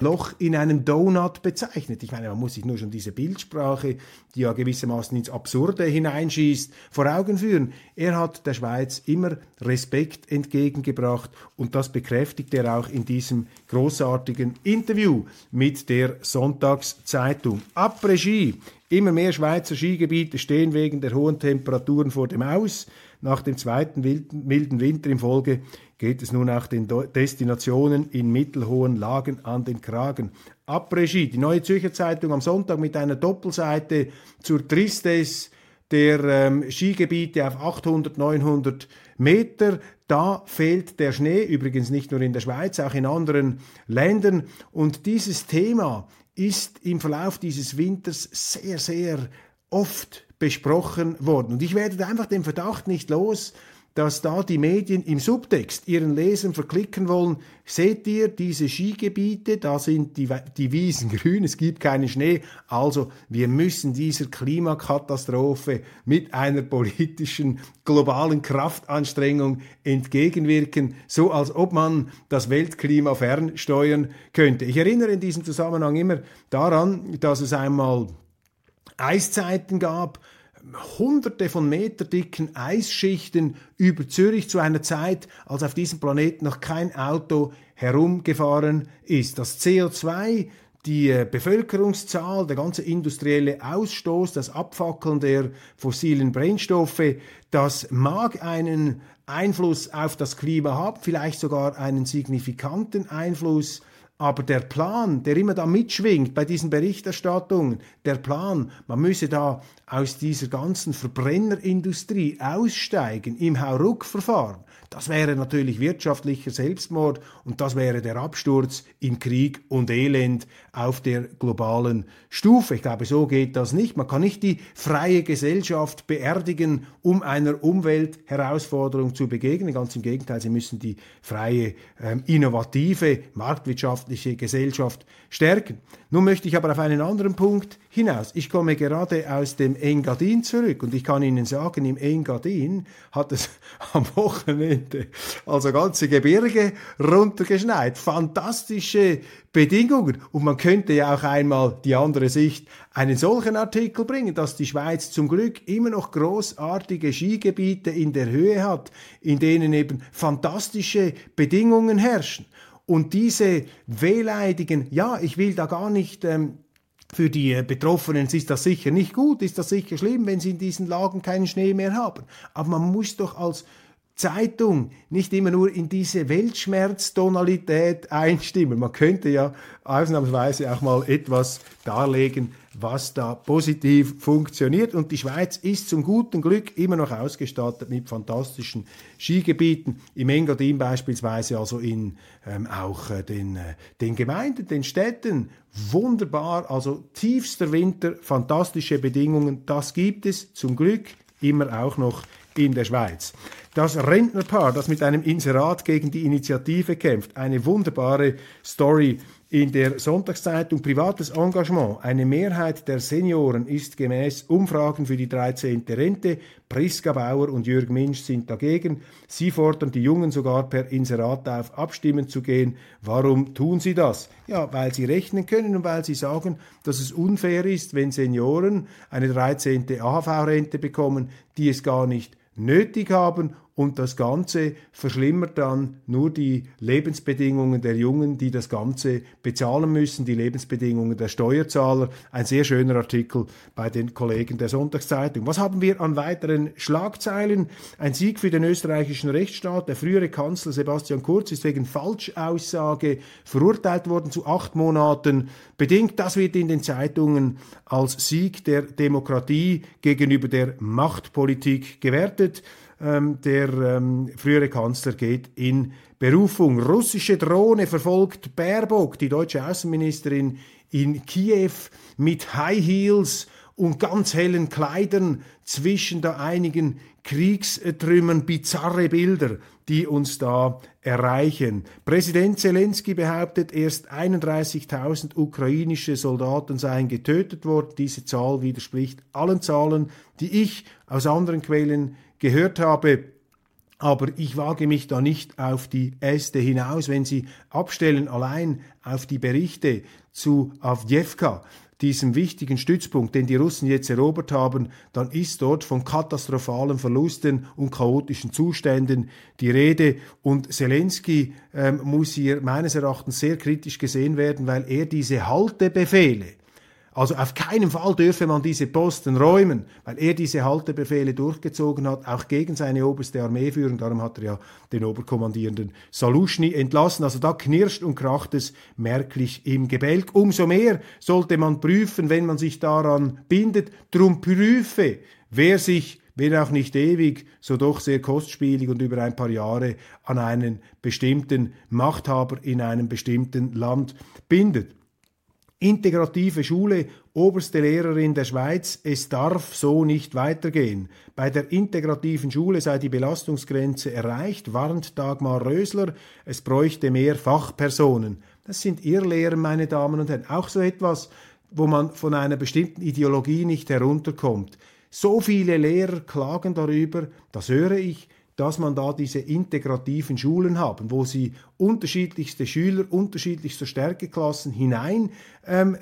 Loch 0.00 0.32
in 0.38 0.56
einem 0.56 0.84
Donut 0.84 1.42
bezeichnet. 1.42 2.02
Ich 2.02 2.12
meine, 2.12 2.28
man 2.28 2.38
muss 2.38 2.54
sich 2.54 2.64
nur 2.64 2.78
schon 2.78 2.90
diese 2.90 3.12
Bildsprache, 3.12 3.96
die 4.34 4.40
ja 4.40 4.52
gewissermaßen 4.52 5.16
ins 5.16 5.30
Absurde 5.30 5.84
hineinschießt, 5.84 6.72
vor 6.90 7.06
Augen 7.06 7.38
führen. 7.38 7.72
Er 7.96 8.18
hat 8.18 8.46
der 8.46 8.54
Schweiz 8.54 9.02
immer 9.06 9.36
Respekt 9.60 10.30
entgegengebracht 10.32 11.30
und 11.56 11.74
das 11.74 11.92
bekräftigt 11.92 12.54
er 12.54 12.78
auch 12.78 12.88
in 12.88 13.04
diesem 13.04 13.46
großartigen 13.68 14.54
Interview 14.64 15.24
mit 15.50 15.88
der 15.88 16.16
Sonntagszeitung. 16.22 17.62
Après-Ski. 17.74 18.54
Immer 18.88 19.12
mehr 19.12 19.32
Schweizer 19.32 19.76
Skigebiete 19.76 20.36
stehen 20.38 20.72
wegen 20.72 21.00
der 21.00 21.14
hohen 21.14 21.38
Temperaturen 21.38 22.10
vor 22.10 22.26
dem 22.26 22.42
Aus. 22.42 22.88
Nach 23.20 23.40
dem 23.40 23.56
zweiten 23.56 24.00
milden 24.00 24.80
Winter 24.80 25.10
in 25.10 25.20
Folge 25.20 25.60
geht 26.00 26.22
es 26.22 26.32
nun 26.32 26.48
auch 26.48 26.66
den 26.66 26.88
Destinationen 27.14 28.08
in 28.10 28.32
mittelhohen 28.32 28.96
Lagen 28.96 29.44
an 29.44 29.66
den 29.66 29.82
Kragen. 29.82 30.32
Après-Ski, 30.66 31.28
die 31.28 31.36
Neue 31.36 31.60
Zürcher 31.60 31.92
Zeitung 31.92 32.32
am 32.32 32.40
Sonntag 32.40 32.78
mit 32.78 32.96
einer 32.96 33.16
Doppelseite 33.16 34.08
zur 34.42 34.66
Tristesse 34.66 35.50
der 35.90 36.24
ähm, 36.24 36.70
Skigebiete 36.70 37.46
auf 37.46 37.60
800, 37.60 38.16
900 38.16 38.88
Meter. 39.18 39.78
Da 40.06 40.42
fehlt 40.46 40.98
der 41.00 41.12
Schnee, 41.12 41.42
übrigens 41.42 41.90
nicht 41.90 42.12
nur 42.12 42.22
in 42.22 42.32
der 42.32 42.40
Schweiz, 42.40 42.80
auch 42.80 42.94
in 42.94 43.04
anderen 43.04 43.60
Ländern. 43.86 44.44
Und 44.72 45.04
dieses 45.04 45.44
Thema 45.44 46.08
ist 46.34 46.78
im 46.82 47.00
Verlauf 47.00 47.36
dieses 47.36 47.76
Winters 47.76 48.26
sehr, 48.32 48.78
sehr 48.78 49.18
oft 49.68 50.26
besprochen 50.38 51.16
worden. 51.18 51.52
Und 51.52 51.62
ich 51.62 51.74
werde 51.74 52.06
einfach 52.06 52.24
den 52.24 52.42
Verdacht 52.42 52.88
nicht 52.88 53.10
los, 53.10 53.52
dass 53.94 54.22
da 54.22 54.42
die 54.42 54.58
Medien 54.58 55.02
im 55.02 55.18
Subtext 55.18 55.88
ihren 55.88 56.14
Lesern 56.14 56.54
verklicken 56.54 57.08
wollen, 57.08 57.38
seht 57.64 58.06
ihr 58.06 58.28
diese 58.28 58.68
Skigebiete, 58.68 59.58
da 59.58 59.78
sind 59.78 60.16
die, 60.16 60.28
die 60.56 60.72
Wiesen 60.72 61.10
grün, 61.10 61.44
es 61.44 61.56
gibt 61.56 61.80
keinen 61.80 62.08
Schnee, 62.08 62.42
also 62.68 63.10
wir 63.28 63.48
müssen 63.48 63.92
dieser 63.92 64.26
Klimakatastrophe 64.26 65.82
mit 66.04 66.32
einer 66.34 66.62
politischen 66.62 67.58
globalen 67.84 68.42
Kraftanstrengung 68.42 69.60
entgegenwirken, 69.82 70.94
so 71.06 71.32
als 71.32 71.54
ob 71.54 71.72
man 71.72 72.10
das 72.28 72.48
Weltklima 72.48 73.14
fernsteuern 73.14 74.10
könnte. 74.32 74.64
Ich 74.64 74.76
erinnere 74.76 75.12
in 75.12 75.20
diesem 75.20 75.44
Zusammenhang 75.44 75.96
immer 75.96 76.20
daran, 76.48 77.18
dass 77.20 77.40
es 77.40 77.52
einmal 77.52 78.06
Eiszeiten 78.96 79.78
gab, 79.78 80.20
hunderte 80.98 81.48
von 81.48 81.68
Meter 81.68 82.04
dicken 82.04 82.54
Eisschichten 82.54 83.56
über 83.76 84.08
Zürich 84.08 84.48
zu 84.48 84.58
einer 84.58 84.82
Zeit, 84.82 85.28
als 85.46 85.62
auf 85.62 85.74
diesem 85.74 86.00
Planeten 86.00 86.44
noch 86.44 86.60
kein 86.60 86.94
Auto 86.94 87.52
herumgefahren 87.74 88.88
ist. 89.04 89.38
Das 89.38 89.60
CO2 89.60 90.48
die 90.86 91.10
äh, 91.10 91.26
Bevölkerungszahl, 91.30 92.46
der 92.46 92.56
ganze 92.56 92.82
industrielle 92.82 93.58
Ausstoß, 93.62 94.32
das 94.32 94.50
Abfackeln 94.50 95.20
der 95.20 95.50
fossilen 95.76 96.32
Brennstoffe, 96.32 97.16
das 97.50 97.90
mag 97.90 98.42
einen 98.42 99.02
Einfluss 99.26 99.92
auf 99.92 100.16
das 100.16 100.36
Klima 100.36 100.74
haben, 100.74 100.98
vielleicht 101.02 101.38
sogar 101.38 101.78
einen 101.78 102.06
signifikanten 102.06 103.10
Einfluss 103.10 103.82
aber 104.20 104.42
der 104.42 104.60
Plan, 104.60 105.22
der 105.22 105.38
immer 105.38 105.54
da 105.54 105.64
mitschwingt 105.64 106.34
bei 106.34 106.44
diesen 106.44 106.68
Berichterstattungen, 106.68 107.78
der 108.04 108.16
Plan, 108.16 108.70
man 108.86 109.00
müsse 109.00 109.30
da 109.30 109.62
aus 109.86 110.18
dieser 110.18 110.48
ganzen 110.48 110.92
Verbrennerindustrie 110.92 112.38
aussteigen 112.38 113.38
im 113.38 113.62
Hauruck-Verfahren, 113.62 114.58
das 114.90 115.08
wäre 115.08 115.36
natürlich 115.36 115.78
wirtschaftlicher 115.78 116.50
Selbstmord 116.50 117.20
und 117.44 117.60
das 117.60 117.76
wäre 117.76 118.02
der 118.02 118.16
Absturz 118.16 118.82
in 118.98 119.20
Krieg 119.20 119.62
und 119.68 119.88
Elend 119.88 120.48
auf 120.72 121.00
der 121.00 121.22
globalen 121.22 122.06
Stufe. 122.28 122.74
Ich 122.74 122.82
glaube, 122.82 123.04
so 123.04 123.28
geht 123.28 123.54
das 123.54 123.72
nicht. 123.72 123.96
Man 123.96 124.08
kann 124.08 124.22
nicht 124.22 124.42
die 124.42 124.58
freie 124.74 125.22
Gesellschaft 125.22 126.08
beerdigen, 126.08 126.88
um 127.02 127.22
einer 127.22 127.62
Umweltherausforderung 127.62 129.14
zu 129.14 129.28
begegnen. 129.28 129.72
Ganz 129.72 129.94
im 129.94 130.02
Gegenteil, 130.02 130.40
sie 130.40 130.50
müssen 130.50 130.80
die 130.80 130.96
freie, 131.22 131.74
ähm, 132.02 132.24
innovative, 132.26 133.22
marktwirtschaftliche 134.10 134.36
Gesellschaft 134.36 135.06
stärken. 135.28 135.78
Nun 136.10 136.24
möchte 136.24 136.48
ich 136.48 136.56
aber 136.56 136.72
auf 136.72 136.78
einen 136.78 137.00
anderen 137.00 137.34
Punkt 137.34 137.78
hinaus. 137.88 138.32
Ich 138.34 138.50
komme 138.50 138.74
gerade 138.74 139.32
aus 139.32 139.56
dem 139.56 139.76
Engadin 139.76 140.42
zurück 140.42 140.82
und 140.82 140.92
ich 140.92 141.04
kann 141.04 141.22
Ihnen 141.22 141.46
sagen, 141.46 141.84
im 141.84 141.96
Engadin 141.96 142.86
hat 143.12 143.32
es 143.32 143.48
am 143.92 144.04
Wochenende 144.16 145.06
also 145.46 145.72
ganze 145.72 146.08
Gebirge 146.08 146.72
runtergeschneit. 146.98 147.96
Fantastische 147.96 149.20
Bedingungen. 149.52 150.18
Und 150.32 150.44
man 150.44 150.56
könnte 150.56 150.92
ja 150.92 151.14
auch 151.14 151.22
einmal 151.22 151.78
die 151.84 151.94
andere 151.94 152.28
Sicht 152.28 152.68
einen 152.92 153.16
solchen 153.16 153.56
Artikel 153.56 154.04
bringen, 154.04 154.34
dass 154.34 154.56
die 154.56 154.66
Schweiz 154.66 155.10
zum 155.10 155.28
Glück 155.28 155.66
immer 155.68 155.90
noch 155.90 156.10
großartige 156.10 157.12
Skigebiete 157.12 157.90
in 157.90 158.12
der 158.12 158.28
Höhe 158.28 158.62
hat, 158.64 158.90
in 159.20 159.38
denen 159.38 159.72
eben 159.72 160.02
fantastische 160.12 161.14
Bedingungen 161.36 161.98
herrschen. 161.98 162.46
Und 162.90 163.12
diese 163.12 163.66
wehleidigen, 163.86 164.88
ja, 164.90 165.20
ich 165.22 165.38
will 165.38 165.54
da 165.54 165.66
gar 165.66 165.90
nicht 165.90 166.24
ähm, 166.24 166.54
für 167.14 167.30
die 167.30 167.52
äh, 167.52 167.62
Betroffenen 167.62 168.26
ist 168.26 168.50
das 168.50 168.64
sicher 168.64 168.90
nicht 168.90 169.14
gut, 169.14 169.42
ist 169.42 169.58
das 169.58 169.68
sicher 169.68 169.96
schlimm, 169.96 170.26
wenn 170.26 170.40
sie 170.40 170.50
in 170.50 170.58
diesen 170.58 170.88
Lagen 170.88 171.22
keinen 171.22 171.46
Schnee 171.46 171.72
mehr 171.72 171.94
haben. 171.94 172.24
Aber 172.52 172.68
man 172.68 172.90
muss 172.90 173.16
doch 173.16 173.38
als 173.38 173.64
Zeitung 174.16 174.90
nicht 175.08 175.32
immer 175.32 175.52
nur 175.52 175.72
in 175.72 175.88
diese 175.88 176.28
Weltschmerztonalität 176.28 178.10
einstimmen. 178.10 178.80
Man 178.80 178.90
könnte 178.90 179.28
ja 179.28 179.54
ausnahmsweise 179.84 180.72
auch 180.72 180.80
mal 180.80 181.08
etwas 181.08 181.60
darlegen, 181.84 182.56
was 182.78 183.14
da 183.14 183.34
positiv 183.34 184.22
funktioniert. 184.22 184.94
Und 184.94 185.10
die 185.10 185.18
Schweiz 185.18 185.56
ist 185.56 185.88
zum 185.88 186.02
guten 186.02 186.40
Glück 186.40 186.76
immer 186.76 186.96
noch 186.96 187.10
ausgestattet 187.10 187.90
mit 187.90 188.08
fantastischen 188.08 188.86
Skigebieten. 189.18 190.00
Im 190.14 190.28
Engadin 190.28 190.78
beispielsweise, 190.78 191.58
also 191.58 191.78
in 191.78 192.16
ähm, 192.46 192.66
auch 192.66 193.10
äh, 193.10 193.22
den, 193.22 193.56
äh, 193.56 193.74
den 194.00 194.14
Gemeinden, 194.14 194.66
den 194.66 194.84
Städten. 194.84 195.50
Wunderbar, 195.90 196.70
also 196.70 197.04
tiefster 197.14 197.72
Winter, 197.72 198.14
fantastische 198.20 198.98
Bedingungen. 198.98 199.64
Das 199.66 199.94
gibt 199.94 200.26
es 200.26 200.54
zum 200.54 200.76
Glück 200.76 201.06
immer 201.40 201.80
auch 201.82 201.96
noch 201.96 202.22
in 202.56 202.74
der 202.74 202.84
Schweiz. 202.84 203.32
Das 203.74 203.96
Rentnerpaar, 203.96 204.72
das 204.72 204.88
mit 204.88 205.02
einem 205.02 205.22
Inserat 205.22 205.84
gegen 205.84 206.10
die 206.10 206.24
Initiative 206.24 206.96
kämpft, 206.96 207.36
eine 207.36 207.64
wunderbare 207.64 208.34
Story 208.64 209.18
in 209.52 209.72
der 209.72 209.98
Sonntagszeitung 209.98 210.80
Privates 210.80 211.30
Engagement. 211.30 211.98
Eine 212.02 212.24
Mehrheit 212.24 212.86
der 212.86 213.00
Senioren 213.00 213.66
ist 213.66 213.96
gemäß 213.96 214.42
Umfragen 214.42 215.06
für 215.06 215.16
die 215.16 215.28
13. 215.28 215.84
Rente. 215.88 216.38
Priska 216.68 217.12
Bauer 217.12 217.48
und 217.48 217.66
Jürg 217.66 217.90
Minsch 217.90 218.20
sind 218.20 218.48
dagegen. 218.48 219.02
Sie 219.26 219.50
fordern 219.50 219.90
die 219.90 220.04
Jungen 220.04 220.30
sogar 220.30 220.68
per 220.68 220.92
Inserat 220.92 221.48
auf, 221.48 221.76
abstimmen 221.76 222.28
zu 222.28 222.42
gehen. 222.42 222.76
Warum 223.02 223.52
tun 223.52 223.80
sie 223.80 223.94
das? 223.94 224.28
Ja, 224.46 224.72
weil 224.72 224.94
sie 224.94 225.04
rechnen 225.04 225.46
können 225.46 225.74
und 225.74 225.82
weil 225.82 226.04
sie 226.04 226.14
sagen, 226.14 226.58
dass 226.84 227.00
es 227.00 227.10
unfair 227.10 227.64
ist, 227.64 227.92
wenn 227.92 228.12
Senioren 228.12 228.86
eine 229.10 229.26
13. 229.26 229.84
AHV-Rente 230.00 230.78
bekommen, 230.78 231.30
die 231.58 231.68
es 231.68 231.82
gar 231.82 232.06
nicht 232.06 232.36
nötig 232.54 233.10
haben 233.10 233.54
und 233.80 233.98
das 233.98 234.14
Ganze 234.14 234.74
verschlimmert 234.92 235.56
dann 235.56 236.02
nur 236.06 236.28
die 236.28 236.64
Lebensbedingungen 236.80 237.80
der 237.80 237.96
Jungen, 237.96 238.36
die 238.36 238.50
das 238.50 238.68
Ganze 238.68 239.22
bezahlen 239.42 239.90
müssen, 239.90 240.26
die 240.26 240.34
Lebensbedingungen 240.34 241.16
der 241.16 241.28
Steuerzahler. 241.28 242.10
Ein 242.30 242.44
sehr 242.44 242.64
schöner 242.64 242.96
Artikel 242.96 243.46
bei 243.74 243.88
den 243.88 244.12
Kollegen 244.12 244.58
der 244.58 244.68
Sonntagszeitung. 244.68 245.46
Was 245.46 245.58
haben 245.58 245.80
wir 245.80 246.02
an 246.02 246.14
weiteren 246.14 246.72
Schlagzeilen? 246.76 247.70
Ein 247.96 248.12
Sieg 248.12 248.38
für 248.38 248.50
den 248.50 248.64
österreichischen 248.64 249.30
Rechtsstaat. 249.30 249.88
Der 249.88 249.96
frühere 249.96 250.28
Kanzler 250.28 250.72
Sebastian 250.72 251.22
Kurz 251.22 251.50
ist 251.50 251.64
wegen 251.64 251.86
Falschaussage 251.86 253.20
verurteilt 253.46 254.10
worden 254.10 254.30
zu 254.30 254.44
acht 254.44 254.76
Monaten. 254.76 255.48
Bedingt, 255.78 256.20
das 256.20 256.36
wird 256.36 256.54
in 256.54 256.68
den 256.68 256.82
Zeitungen 256.82 257.56
als 257.86 258.28
Sieg 258.28 258.62
der 258.66 258.82
Demokratie 258.82 259.84
gegenüber 260.02 260.48
der 260.48 260.74
Machtpolitik 260.80 262.02
gewertet. 262.02 262.62
Ähm, 263.02 263.40
der 263.40 263.72
ähm, 263.72 264.30
frühere 264.36 264.68
Kanzler 264.68 265.12
geht 265.12 265.50
in 265.54 265.92
Berufung. 266.18 266.80
Russische 266.80 267.38
Drohne 267.38 267.86
verfolgt 267.86 268.54
Baerbock, 268.54 269.18
die 269.18 269.30
deutsche 269.30 269.64
Außenministerin 269.64 270.58
in 270.90 271.24
Kiew 271.24 271.70
mit 272.18 272.54
High 272.54 272.84
Heels 272.84 273.46
und 273.74 273.98
ganz 273.98 274.34
hellen 274.34 274.68
Kleidern 274.68 275.42
zwischen 275.64 276.20
da 276.20 276.36
einigen 276.36 277.00
Kriegstrümmern, 277.24 278.44
bizarre 278.44 279.08
Bilder, 279.08 279.56
die 279.88 280.06
uns 280.06 280.36
da 280.36 280.80
erreichen. 281.00 281.84
Präsident 282.04 282.58
Zelensky 282.58 283.14
behauptet, 283.14 283.72
erst 283.72 284.12
31.000 284.12 285.36
ukrainische 285.36 286.16
Soldaten 286.16 286.78
seien 286.78 287.08
getötet 287.08 287.64
worden. 287.64 287.94
Diese 287.96 288.26
Zahl 288.26 288.60
widerspricht 288.60 289.22
allen 289.32 289.62
Zahlen, 289.62 290.10
die 290.40 290.62
ich 290.62 290.84
aus 291.06 291.26
anderen 291.26 291.62
Quellen 291.62 292.16
gehört 292.40 292.80
habe. 292.80 293.24
Aber 293.98 294.28
ich 294.36 294.56
wage 294.56 294.86
mich 294.86 295.06
da 295.06 295.20
nicht 295.20 295.58
auf 295.58 295.86
die 295.86 296.14
Äste 296.20 296.58
hinaus, 296.58 297.08
wenn 297.08 297.24
Sie 297.24 297.46
abstellen 297.68 298.28
allein 298.28 298.80
auf 299.02 299.26
die 299.26 299.38
Berichte 299.38 300.02
zu 300.32 300.72
Avdjevka, 300.80 301.62
diesem 302.00 302.34
wichtigen 302.34 302.78
Stützpunkt, 302.78 303.34
den 303.34 303.46
die 303.46 303.56
Russen 303.56 303.86
jetzt 303.86 304.08
erobert 304.08 304.52
haben, 304.52 304.88
dann 305.12 305.30
ist 305.30 305.60
dort 305.60 305.84
von 305.84 306.04
katastrophalen 306.04 306.98
Verlusten 306.98 307.66
und 307.76 307.90
chaotischen 307.90 308.52
Zuständen 308.52 309.28
die 309.60 309.70
Rede. 309.70 310.16
Und 310.40 310.72
Zelensky 310.72 311.52
ähm, 311.74 312.00
muss 312.02 312.32
hier 312.32 312.62
meines 312.62 312.94
Erachtens 312.94 313.40
sehr 313.40 313.58
kritisch 313.58 313.98
gesehen 313.98 314.36
werden, 314.38 314.66
weil 314.66 314.86
er 314.88 315.06
diese 315.06 315.46
Haltebefehle, 315.46 316.46
also 317.12 317.34
auf 317.34 317.54
keinen 317.54 317.90
Fall 317.90 318.14
dürfe 318.14 318.46
man 318.46 318.62
diese 318.62 318.86
Posten 318.86 319.36
räumen, 319.36 319.84
weil 320.04 320.18
er 320.18 320.34
diese 320.34 320.64
Haltebefehle 320.64 321.34
durchgezogen 321.34 322.06
hat, 322.06 322.26
auch 322.26 322.46
gegen 322.46 322.76
seine 322.76 323.04
oberste 323.04 323.42
Armeeführung. 323.42 323.98
Darum 323.98 324.22
hat 324.22 324.38
er 324.38 324.44
ja 324.44 324.58
den 324.92 325.04
Oberkommandierenden 325.04 325.92
Saluschny 326.12 326.72
entlassen. 326.72 327.24
Also 327.24 327.40
da 327.40 327.52
knirscht 327.52 328.04
und 328.04 328.14
kracht 328.14 328.54
es 328.54 328.74
merklich 328.96 329.66
im 329.66 329.88
Gebälk. 329.88 330.34
Umso 330.34 330.68
mehr 330.68 331.00
sollte 331.18 331.56
man 331.56 331.80
prüfen, 331.80 332.30
wenn 332.30 332.46
man 332.46 332.58
sich 332.58 332.78
daran 332.78 333.40
bindet. 333.48 333.90
Drum 334.12 334.40
prüfe, 334.40 335.18
wer 335.50 335.78
sich 335.80 336.20
wenn 336.36 336.54
auch 336.56 336.70
nicht 336.70 336.96
ewig, 336.96 337.44
so 337.60 337.76
doch 337.76 338.00
sehr 338.00 338.22
kostspielig 338.22 338.88
und 338.88 339.02
über 339.02 339.22
ein 339.22 339.36
paar 339.36 339.50
Jahre 339.50 339.96
an 340.22 340.38
einen 340.38 340.78
bestimmten 341.02 341.74
Machthaber 341.90 342.56
in 342.62 342.80
einem 342.80 343.10
bestimmten 343.10 343.72
Land 343.74 344.14
bindet. 344.48 344.94
Integrative 345.82 346.62
Schule, 346.62 347.06
oberste 347.32 347.80
Lehrerin 347.80 348.34
der 348.34 348.44
Schweiz, 348.44 349.00
es 349.02 349.30
darf 349.30 349.74
so 349.74 350.04
nicht 350.04 350.34
weitergehen. 350.34 351.08
Bei 351.34 351.48
der 351.48 351.72
integrativen 351.72 352.50
Schule 352.50 352.82
sei 352.82 352.98
die 352.98 353.08
Belastungsgrenze 353.08 354.12
erreicht, 354.12 354.74
warnt 354.74 355.18
Dagmar 355.18 355.64
Rösler, 355.64 356.12
es 356.44 356.60
bräuchte 356.60 357.10
mehr 357.10 357.34
Fachpersonen. 357.34 358.42
Das 358.66 358.82
sind 358.82 359.06
Irrlehren, 359.06 359.58
meine 359.58 359.86
Damen 359.86 360.20
und 360.20 360.28
Herren. 360.28 360.50
Auch 360.50 360.68
so 360.68 360.80
etwas, 360.80 361.30
wo 361.70 361.86
man 361.86 362.12
von 362.12 362.34
einer 362.34 362.56
bestimmten 362.56 363.00
Ideologie 363.00 363.64
nicht 363.64 363.88
herunterkommt. 363.88 364.76
So 365.08 365.40
viele 365.40 365.78
Lehrer 365.78 366.20
klagen 366.20 366.74
darüber, 366.74 367.28
das 367.52 367.70
höre 367.70 367.92
ich, 367.92 368.28
dass 368.60 368.78
man 368.78 368.94
da 368.94 369.14
diese 369.14 369.38
integrativen 369.38 370.36
Schulen 370.36 370.78
haben, 370.78 371.10
wo 371.10 371.24
sie 371.24 371.54
unterschiedlichste 371.78 372.66
Schüler, 372.66 373.06
unterschiedlichster 373.08 373.86
Stärkeklassen 373.86 374.70
hinein 374.70 375.30
ähm, 375.66 375.96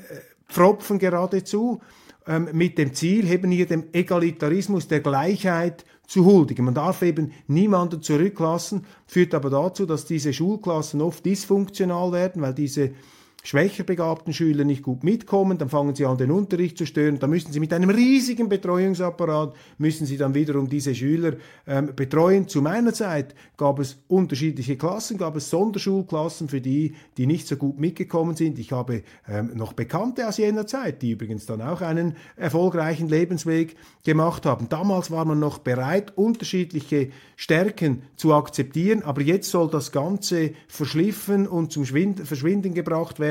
pfropfen 0.49 0.99
geradezu, 0.99 1.81
ähm, 2.27 2.49
mit 2.53 2.77
dem 2.77 2.95
Ziel, 2.95 3.31
eben 3.31 3.53
hier 3.53 3.67
dem 3.67 3.85
Egalitarismus 3.93 4.89
der 4.89 5.01
Gleichheit 5.01 5.85
zu 6.09 6.25
huldigen. 6.25 6.65
Man 6.65 6.75
darf 6.75 7.03
eben 7.03 7.31
niemanden 7.47 8.03
zurücklassen, 8.03 8.87
führt 9.07 9.35
aber 9.35 9.51
dazu, 9.51 9.87
dass 9.87 10.05
diese 10.05 10.33
Schulklassen 10.33 11.01
oft 11.01 11.25
dysfunktional 11.25 12.11
werden, 12.11 12.43
weil 12.43 12.55
diese 12.55 12.91
schwächer 13.45 13.85
begabten 13.85 14.33
Schüler 14.33 14.65
nicht 14.65 14.83
gut 14.83 15.05
mitkommen, 15.05 15.59
dann 15.59 15.69
fangen 15.69 15.95
sie 15.95 16.05
an, 16.05 16.19
den 16.19 16.31
Unterricht 16.31 16.77
zu 16.77 16.87
stören, 16.87 17.19
dann 17.19 17.31
müssen 17.31 17.53
sie 17.53 17.61
mit 17.61 17.73
einem 17.73 17.91
riesigen 17.91 18.49
Betreuungsapparat, 18.49 19.55
müssen 19.79 20.07
sie 20.07 20.17
dann 20.17 20.35
wiederum 20.35 20.69
diese 20.69 20.95
Schüler 20.95 21.35
ähm, 21.67 21.93
betreuen. 21.95 22.49
Zu 22.49 22.63
meiner 22.63 22.93
Zeit 22.93 23.35
gab 23.57 23.79
es 23.79 23.99
unterschiedliche 24.09 24.77
Klassen, 24.77 25.19
gab 25.19 25.37
es 25.37 25.51
Sonderschulklassen 25.51 26.49
für 26.49 26.61
die, 26.61 26.95
die 27.17 27.27
nicht 27.27 27.47
so 27.47 27.57
gut 27.57 27.79
mitgekommen 27.79 28.35
sind. 28.35 28.59
Ich 28.59 28.73
habe 28.73 29.03
ähm, 29.29 29.53
noch 29.55 29.73
Bekannte 29.73 30.29
aus 30.29 30.37
jener 30.37 30.67
Zeit, 30.67 31.01
die 31.03 31.13
übrigens 31.13 31.47
dann 31.47 31.63
auch 31.63 31.81
einen 31.81 32.17
erfolgreichen 32.37 33.09
Lebensweg 33.09 33.77
gemacht 34.05 34.47
haben. 34.47 34.69
Damals 34.69 35.11
war 35.11 35.25
man 35.25 35.39
noch 35.39 35.59
bereit, 35.59 36.13
unterschiedliche 36.17 37.11
Stärken 37.37 38.03
zu 38.17 38.35
akzeptieren, 38.35 39.03
aber 39.03 39.23
jetzt 39.23 39.51
soll 39.51 39.71
das 39.71 39.93
Ganze 39.93 40.51
verschliffen 40.67 41.47
und 41.47 41.73
zum 41.73 41.85
Schwind 41.85 42.27
Verschwinden 42.27 42.75
gebracht 42.75 43.21
werden 43.21 43.28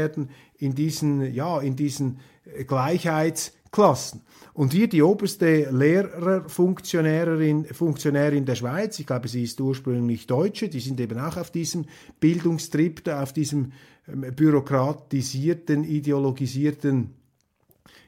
in 0.57 0.75
diesen, 0.75 1.33
ja, 1.33 1.59
in 1.59 1.75
diesen 1.75 2.19
äh, 2.45 2.63
Gleichheitsklassen. 2.63 4.21
Und 4.53 4.73
hier 4.73 4.87
die 4.87 5.03
oberste 5.03 5.69
Lehrerfunktionärin 5.71 7.65
Funktionärin 7.65 8.45
der 8.45 8.55
Schweiz, 8.55 8.97
ich 8.99 9.05
glaube, 9.05 9.27
sie 9.27 9.43
ist 9.43 9.61
ursprünglich 9.61 10.25
Deutsche, 10.25 10.69
die 10.69 10.79
sind 10.79 10.99
eben 10.99 11.19
auch 11.19 11.37
auf 11.37 11.51
diesem 11.51 11.85
Bildungstrip, 12.19 13.07
auf 13.07 13.33
diesem 13.33 13.71
ähm, 14.07 14.21
bürokratisierten, 14.35 15.83
ideologisierten 15.83 17.13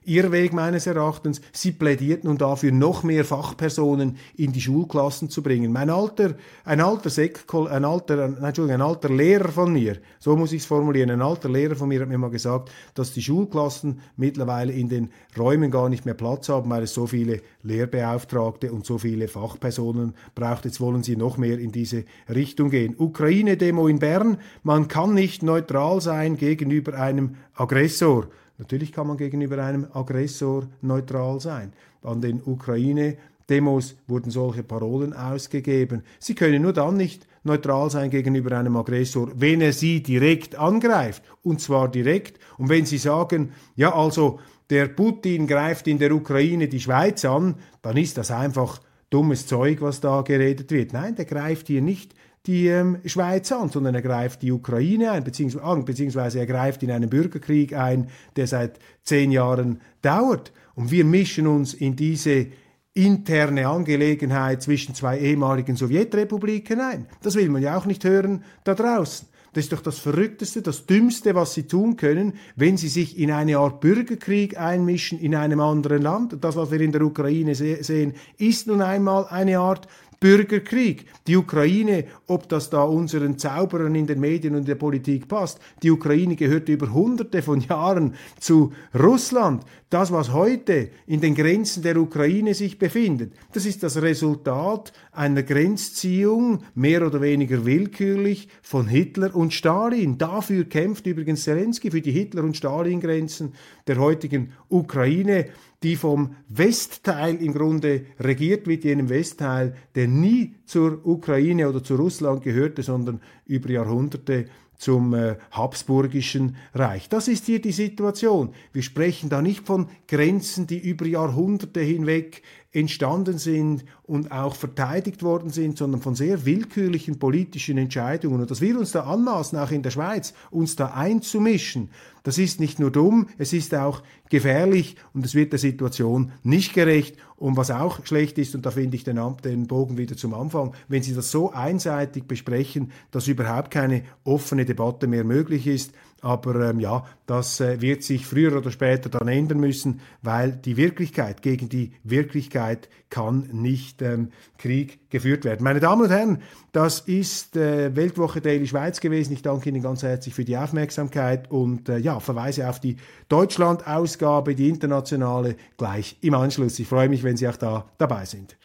Irrweg 0.09 0.53
meines 0.53 0.87
Erachtens. 0.87 1.41
Sie 1.51 1.71
plädiert 1.71 2.23
nun 2.23 2.37
dafür, 2.37 2.71
noch 2.71 3.03
mehr 3.03 3.23
Fachpersonen 3.23 4.17
in 4.35 4.51
die 4.51 4.61
Schulklassen 4.61 5.29
zu 5.29 5.43
bringen. 5.43 5.71
Mein 5.71 5.89
alter, 5.89 6.35
ein 6.65 6.81
alter 6.81 7.09
Sekol, 7.09 7.67
ein 7.67 7.85
alter, 7.85 8.25
Entschuldigung, 8.25 8.71
ein 8.71 8.81
alter 8.81 9.09
Lehrer 9.09 9.49
von 9.49 9.71
mir, 9.71 9.97
so 10.19 10.35
muss 10.35 10.51
ich 10.51 10.61
es 10.61 10.65
formulieren, 10.65 11.11
ein 11.11 11.21
alter 11.21 11.49
Lehrer 11.49 11.75
von 11.75 11.89
mir 11.89 12.01
hat 12.01 12.09
mir 12.09 12.17
mal 12.17 12.29
gesagt, 12.29 12.71
dass 12.93 13.13
die 13.13 13.21
Schulklassen 13.21 13.99
mittlerweile 14.17 14.73
in 14.73 14.89
den 14.89 15.11
Räumen 15.37 15.71
gar 15.71 15.89
nicht 15.89 16.05
mehr 16.05 16.15
Platz 16.15 16.49
haben, 16.49 16.69
weil 16.69 16.83
es 16.83 16.93
so 16.93 17.07
viele 17.07 17.41
Lehrbeauftragte 17.63 18.71
und 18.71 18.85
so 18.85 18.97
viele 18.97 19.27
Fachpersonen 19.27 20.13
braucht. 20.33 20.65
Jetzt 20.65 20.81
wollen 20.81 21.03
sie 21.03 21.15
noch 21.15 21.37
mehr 21.37 21.59
in 21.59 21.71
diese 21.71 22.05
Richtung 22.27 22.69
gehen. 22.69 22.95
Ukraine-Demo 22.97 23.87
in 23.87 23.99
Bern. 23.99 24.37
Man 24.63 24.87
kann 24.87 25.13
nicht 25.13 25.43
neutral 25.43 26.01
sein 26.01 26.37
gegenüber 26.37 26.93
einem 26.95 27.35
Aggressor. 27.53 28.27
Natürlich 28.59 28.91
kann 28.91 29.07
man 29.07 29.17
gegenüber 29.17 29.63
einem 29.63 29.87
Aggressor 29.93 30.67
neutral 30.81 31.39
sein. 31.39 31.73
An 32.03 32.21
den 32.21 32.41
Ukraine 32.45 33.17
Demos 33.49 33.95
wurden 34.05 34.29
solche 34.29 34.63
Parolen 34.63 35.13
ausgegeben. 35.13 36.03
Sie 36.19 36.35
können 36.35 36.61
nur 36.61 36.73
dann 36.73 36.97
nicht 36.97 37.25
neutral 37.43 37.89
sein 37.89 38.09
gegenüber 38.09 38.57
einem 38.57 38.75
Aggressor, 38.75 39.31
wenn 39.35 39.61
er 39.61 39.73
sie 39.73 40.03
direkt 40.03 40.55
angreift. 40.55 41.23
Und 41.41 41.61
zwar 41.61 41.89
direkt. 41.89 42.37
Und 42.57 42.69
wenn 42.69 42.85
Sie 42.85 42.97
sagen, 42.97 43.53
ja, 43.75 43.95
also 43.95 44.39
der 44.69 44.87
Putin 44.87 45.47
greift 45.47 45.87
in 45.87 45.97
der 45.97 46.13
Ukraine 46.13 46.67
die 46.67 46.81
Schweiz 46.81 47.25
an, 47.25 47.55
dann 47.81 47.97
ist 47.97 48.17
das 48.17 48.29
einfach 48.29 48.81
dummes 49.09 49.47
Zeug, 49.47 49.81
was 49.81 50.01
da 50.01 50.21
geredet 50.21 50.71
wird. 50.71 50.93
Nein, 50.93 51.15
der 51.15 51.25
greift 51.25 51.67
hier 51.67 51.81
nicht 51.81 52.13
die 52.45 52.67
ähm, 52.67 52.99
Schweiz 53.05 53.51
an, 53.51 53.69
sondern 53.69 53.95
er 53.95 54.01
greift 54.01 54.41
die 54.41 54.51
Ukraine 54.51 55.11
ein, 55.11 55.23
beziehungsweise, 55.23 55.83
beziehungsweise 55.83 56.39
er 56.39 56.45
greift 56.45 56.81
in 56.83 56.91
einen 56.91 57.09
Bürgerkrieg 57.09 57.73
ein, 57.73 58.09
der 58.35 58.47
seit 58.47 58.79
zehn 59.03 59.31
Jahren 59.31 59.81
dauert. 60.01 60.53
Und 60.75 60.91
wir 60.91 61.05
mischen 61.05 61.47
uns 61.47 61.73
in 61.73 61.95
diese 61.95 62.47
interne 62.93 63.67
Angelegenheit 63.67 64.61
zwischen 64.61 64.95
zwei 64.95 65.19
ehemaligen 65.19 65.75
Sowjetrepubliken 65.75 66.79
ein. 66.79 67.07
Das 67.21 67.35
will 67.35 67.49
man 67.49 67.61
ja 67.61 67.77
auch 67.77 67.85
nicht 67.85 68.03
hören 68.03 68.43
da 68.63 68.73
draußen. 68.73 69.27
Das 69.53 69.63
ist 69.63 69.73
doch 69.73 69.81
das 69.81 69.99
Verrückteste, 69.99 70.61
das 70.61 70.85
Dümmste, 70.85 71.35
was 71.35 71.53
sie 71.53 71.63
tun 71.63 71.95
können, 71.95 72.33
wenn 72.55 72.77
sie 72.77 72.87
sich 72.87 73.17
in 73.17 73.31
eine 73.31 73.57
Art 73.57 73.81
Bürgerkrieg 73.81 74.59
einmischen 74.59 75.19
in 75.19 75.35
einem 75.35 75.59
anderen 75.59 76.01
Land. 76.01 76.37
Das, 76.41 76.55
was 76.55 76.71
wir 76.71 76.81
in 76.81 76.91
der 76.91 77.01
Ukraine 77.01 77.55
sehen, 77.55 78.13
ist 78.37 78.67
nun 78.67 78.81
einmal 78.81 79.25
eine 79.27 79.59
Art 79.59 79.87
Bürgerkrieg. 80.19 81.05
Die 81.27 81.37
Ukraine, 81.37 82.05
ob 82.27 82.49
das 82.49 82.69
da 82.69 82.83
unseren 82.83 83.37
Zauberern 83.37 83.95
in 83.95 84.07
den 84.07 84.19
Medien 84.19 84.55
und 84.55 84.67
der 84.67 84.75
Politik 84.75 85.27
passt, 85.27 85.59
die 85.81 85.91
Ukraine 85.91 86.35
gehört 86.35 86.67
über 86.69 86.93
hunderte 86.93 87.41
von 87.41 87.61
Jahren 87.61 88.15
zu 88.39 88.73
Russland. 88.97 89.63
Das, 89.89 90.11
was 90.11 90.33
heute 90.33 90.89
in 91.07 91.19
den 91.19 91.33
Grenzen 91.33 91.81
der 91.81 91.97
Ukraine 91.97 92.53
sich 92.53 92.77
befindet, 92.77 93.33
das 93.53 93.65
ist 93.65 93.81
das 93.81 94.01
Resultat 94.01 94.93
einer 95.11 95.41
Grenzziehung, 95.41 96.63
mehr 96.75 97.05
oder 97.05 97.21
weniger 97.21 97.65
willkürlich, 97.65 98.49
von 98.61 98.87
Hitler 98.87 99.35
und 99.35 99.53
Stalin. 99.53 100.17
Dafür 100.17 100.65
kämpft 100.65 101.07
übrigens 101.07 101.43
Zelensky 101.43 101.89
für 101.89 102.01
die 102.01 102.11
Hitler- 102.11 102.43
und 102.43 102.55
Stalin-Grenzen 102.55 103.53
der 103.87 103.97
heutigen 103.97 104.51
Ukraine 104.67 105.47
die 105.83 105.95
vom 105.95 106.35
Westteil 106.49 107.35
im 107.41 107.53
Grunde 107.53 108.05
regiert 108.19 108.67
wird, 108.67 108.83
jenem 108.83 109.09
Westteil, 109.09 109.75
der 109.95 110.07
nie 110.07 110.55
zur 110.65 111.05
Ukraine 111.05 111.69
oder 111.69 111.83
zu 111.83 111.95
Russland 111.95 112.43
gehörte, 112.43 112.83
sondern 112.83 113.21
über 113.45 113.69
Jahrhunderte 113.69 114.47
zum 114.77 115.13
äh, 115.13 115.35
Habsburgischen 115.51 116.55
Reich. 116.73 117.09
Das 117.09 117.27
ist 117.27 117.45
hier 117.45 117.61
die 117.61 117.73
Situation. 117.73 118.53
Wir 118.71 118.81
sprechen 118.81 119.29
da 119.29 119.41
nicht 119.41 119.65
von 119.65 119.89
Grenzen, 120.07 120.67
die 120.67 120.79
über 120.79 121.05
Jahrhunderte 121.05 121.81
hinweg 121.81 122.41
entstanden 122.71 123.39
sind 123.39 123.83
und 124.03 124.31
auch 124.31 124.55
verteidigt 124.55 125.23
worden 125.23 125.49
sind, 125.49 125.77
sondern 125.77 126.01
von 126.01 126.13
sehr 126.13 126.45
willkürlichen 126.45 127.17
politischen 127.17 127.79
Entscheidungen. 127.79 128.41
Und 128.41 128.51
dass 128.51 128.61
wir 128.61 128.77
uns 128.77 128.91
da 128.91 129.05
anmaßen, 129.05 129.57
auch 129.57 129.71
in 129.71 129.81
der 129.81 129.89
Schweiz, 129.89 130.33
uns 130.51 130.75
da 130.75 130.87
einzumischen, 130.87 131.89
das 132.23 132.37
ist 132.37 132.59
nicht 132.59 132.79
nur 132.79 132.91
dumm, 132.91 133.27
es 133.39 133.53
ist 133.53 133.73
auch 133.73 134.03
gefährlich 134.29 134.97
und 135.13 135.25
es 135.25 135.33
wird 135.33 135.51
der 135.51 135.59
Situation 135.59 136.31
nicht 136.43 136.73
gerecht. 136.73 137.15
Und 137.37 137.57
was 137.57 137.71
auch 137.71 138.05
schlecht 138.05 138.37
ist, 138.37 138.53
und 138.53 138.65
da 138.65 138.71
finde 138.71 138.97
ich 138.97 139.03
den, 139.03 139.19
den 139.43 139.65
Bogen 139.65 139.97
wieder 139.97 140.15
zum 140.15 140.33
Anfang, 140.33 140.73
wenn 140.89 141.01
Sie 141.01 141.15
das 141.15 141.31
so 141.31 141.51
einseitig 141.51 142.25
besprechen, 142.25 142.91
dass 143.11 143.27
überhaupt 143.27 143.71
keine 143.71 144.03
offene 144.25 144.65
Debatte 144.65 145.07
mehr 145.07 145.23
möglich 145.23 145.65
ist, 145.65 145.93
aber 146.21 146.69
ähm, 146.69 146.79
ja, 146.79 147.05
das 147.25 147.59
äh, 147.59 147.81
wird 147.81 148.03
sich 148.03 148.25
früher 148.25 148.57
oder 148.57 148.71
später 148.71 149.09
dann 149.09 149.27
ändern 149.27 149.59
müssen, 149.59 150.01
weil 150.21 150.51
die 150.51 150.77
Wirklichkeit 150.77 151.41
gegen 151.41 151.69
die 151.69 151.93
Wirklichkeit 152.03 152.89
kann 153.09 153.49
nicht 153.51 154.01
ähm, 154.01 154.29
Krieg 154.57 155.09
geführt 155.09 155.45
werden. 155.45 155.63
Meine 155.63 155.79
Damen 155.79 156.03
und 156.03 156.09
Herren, 156.09 156.41
das 156.71 157.01
ist 157.01 157.55
äh, 157.55 157.95
Weltwoche 157.95 158.41
Daily 158.41 158.67
Schweiz 158.67 158.99
gewesen. 158.99 159.33
Ich 159.33 159.41
danke 159.41 159.69
Ihnen 159.69 159.81
ganz 159.81 160.03
herzlich 160.03 160.33
für 160.33 160.45
die 160.45 160.57
Aufmerksamkeit 160.57 161.49
und 161.51 161.89
äh, 161.89 161.97
ja, 161.97 162.19
verweise 162.19 162.69
auf 162.69 162.79
die 162.79 162.97
Deutschland-Ausgabe, 163.29 164.55
die 164.55 164.69
internationale, 164.69 165.55
gleich 165.77 166.17
im 166.21 166.33
Anschluss. 166.35 166.79
Ich 166.79 166.87
freue 166.87 167.09
mich, 167.09 167.23
wenn 167.23 167.37
Sie 167.37 167.47
auch 167.47 167.57
da 167.57 167.85
dabei 167.97 168.25
sind. 168.25 168.57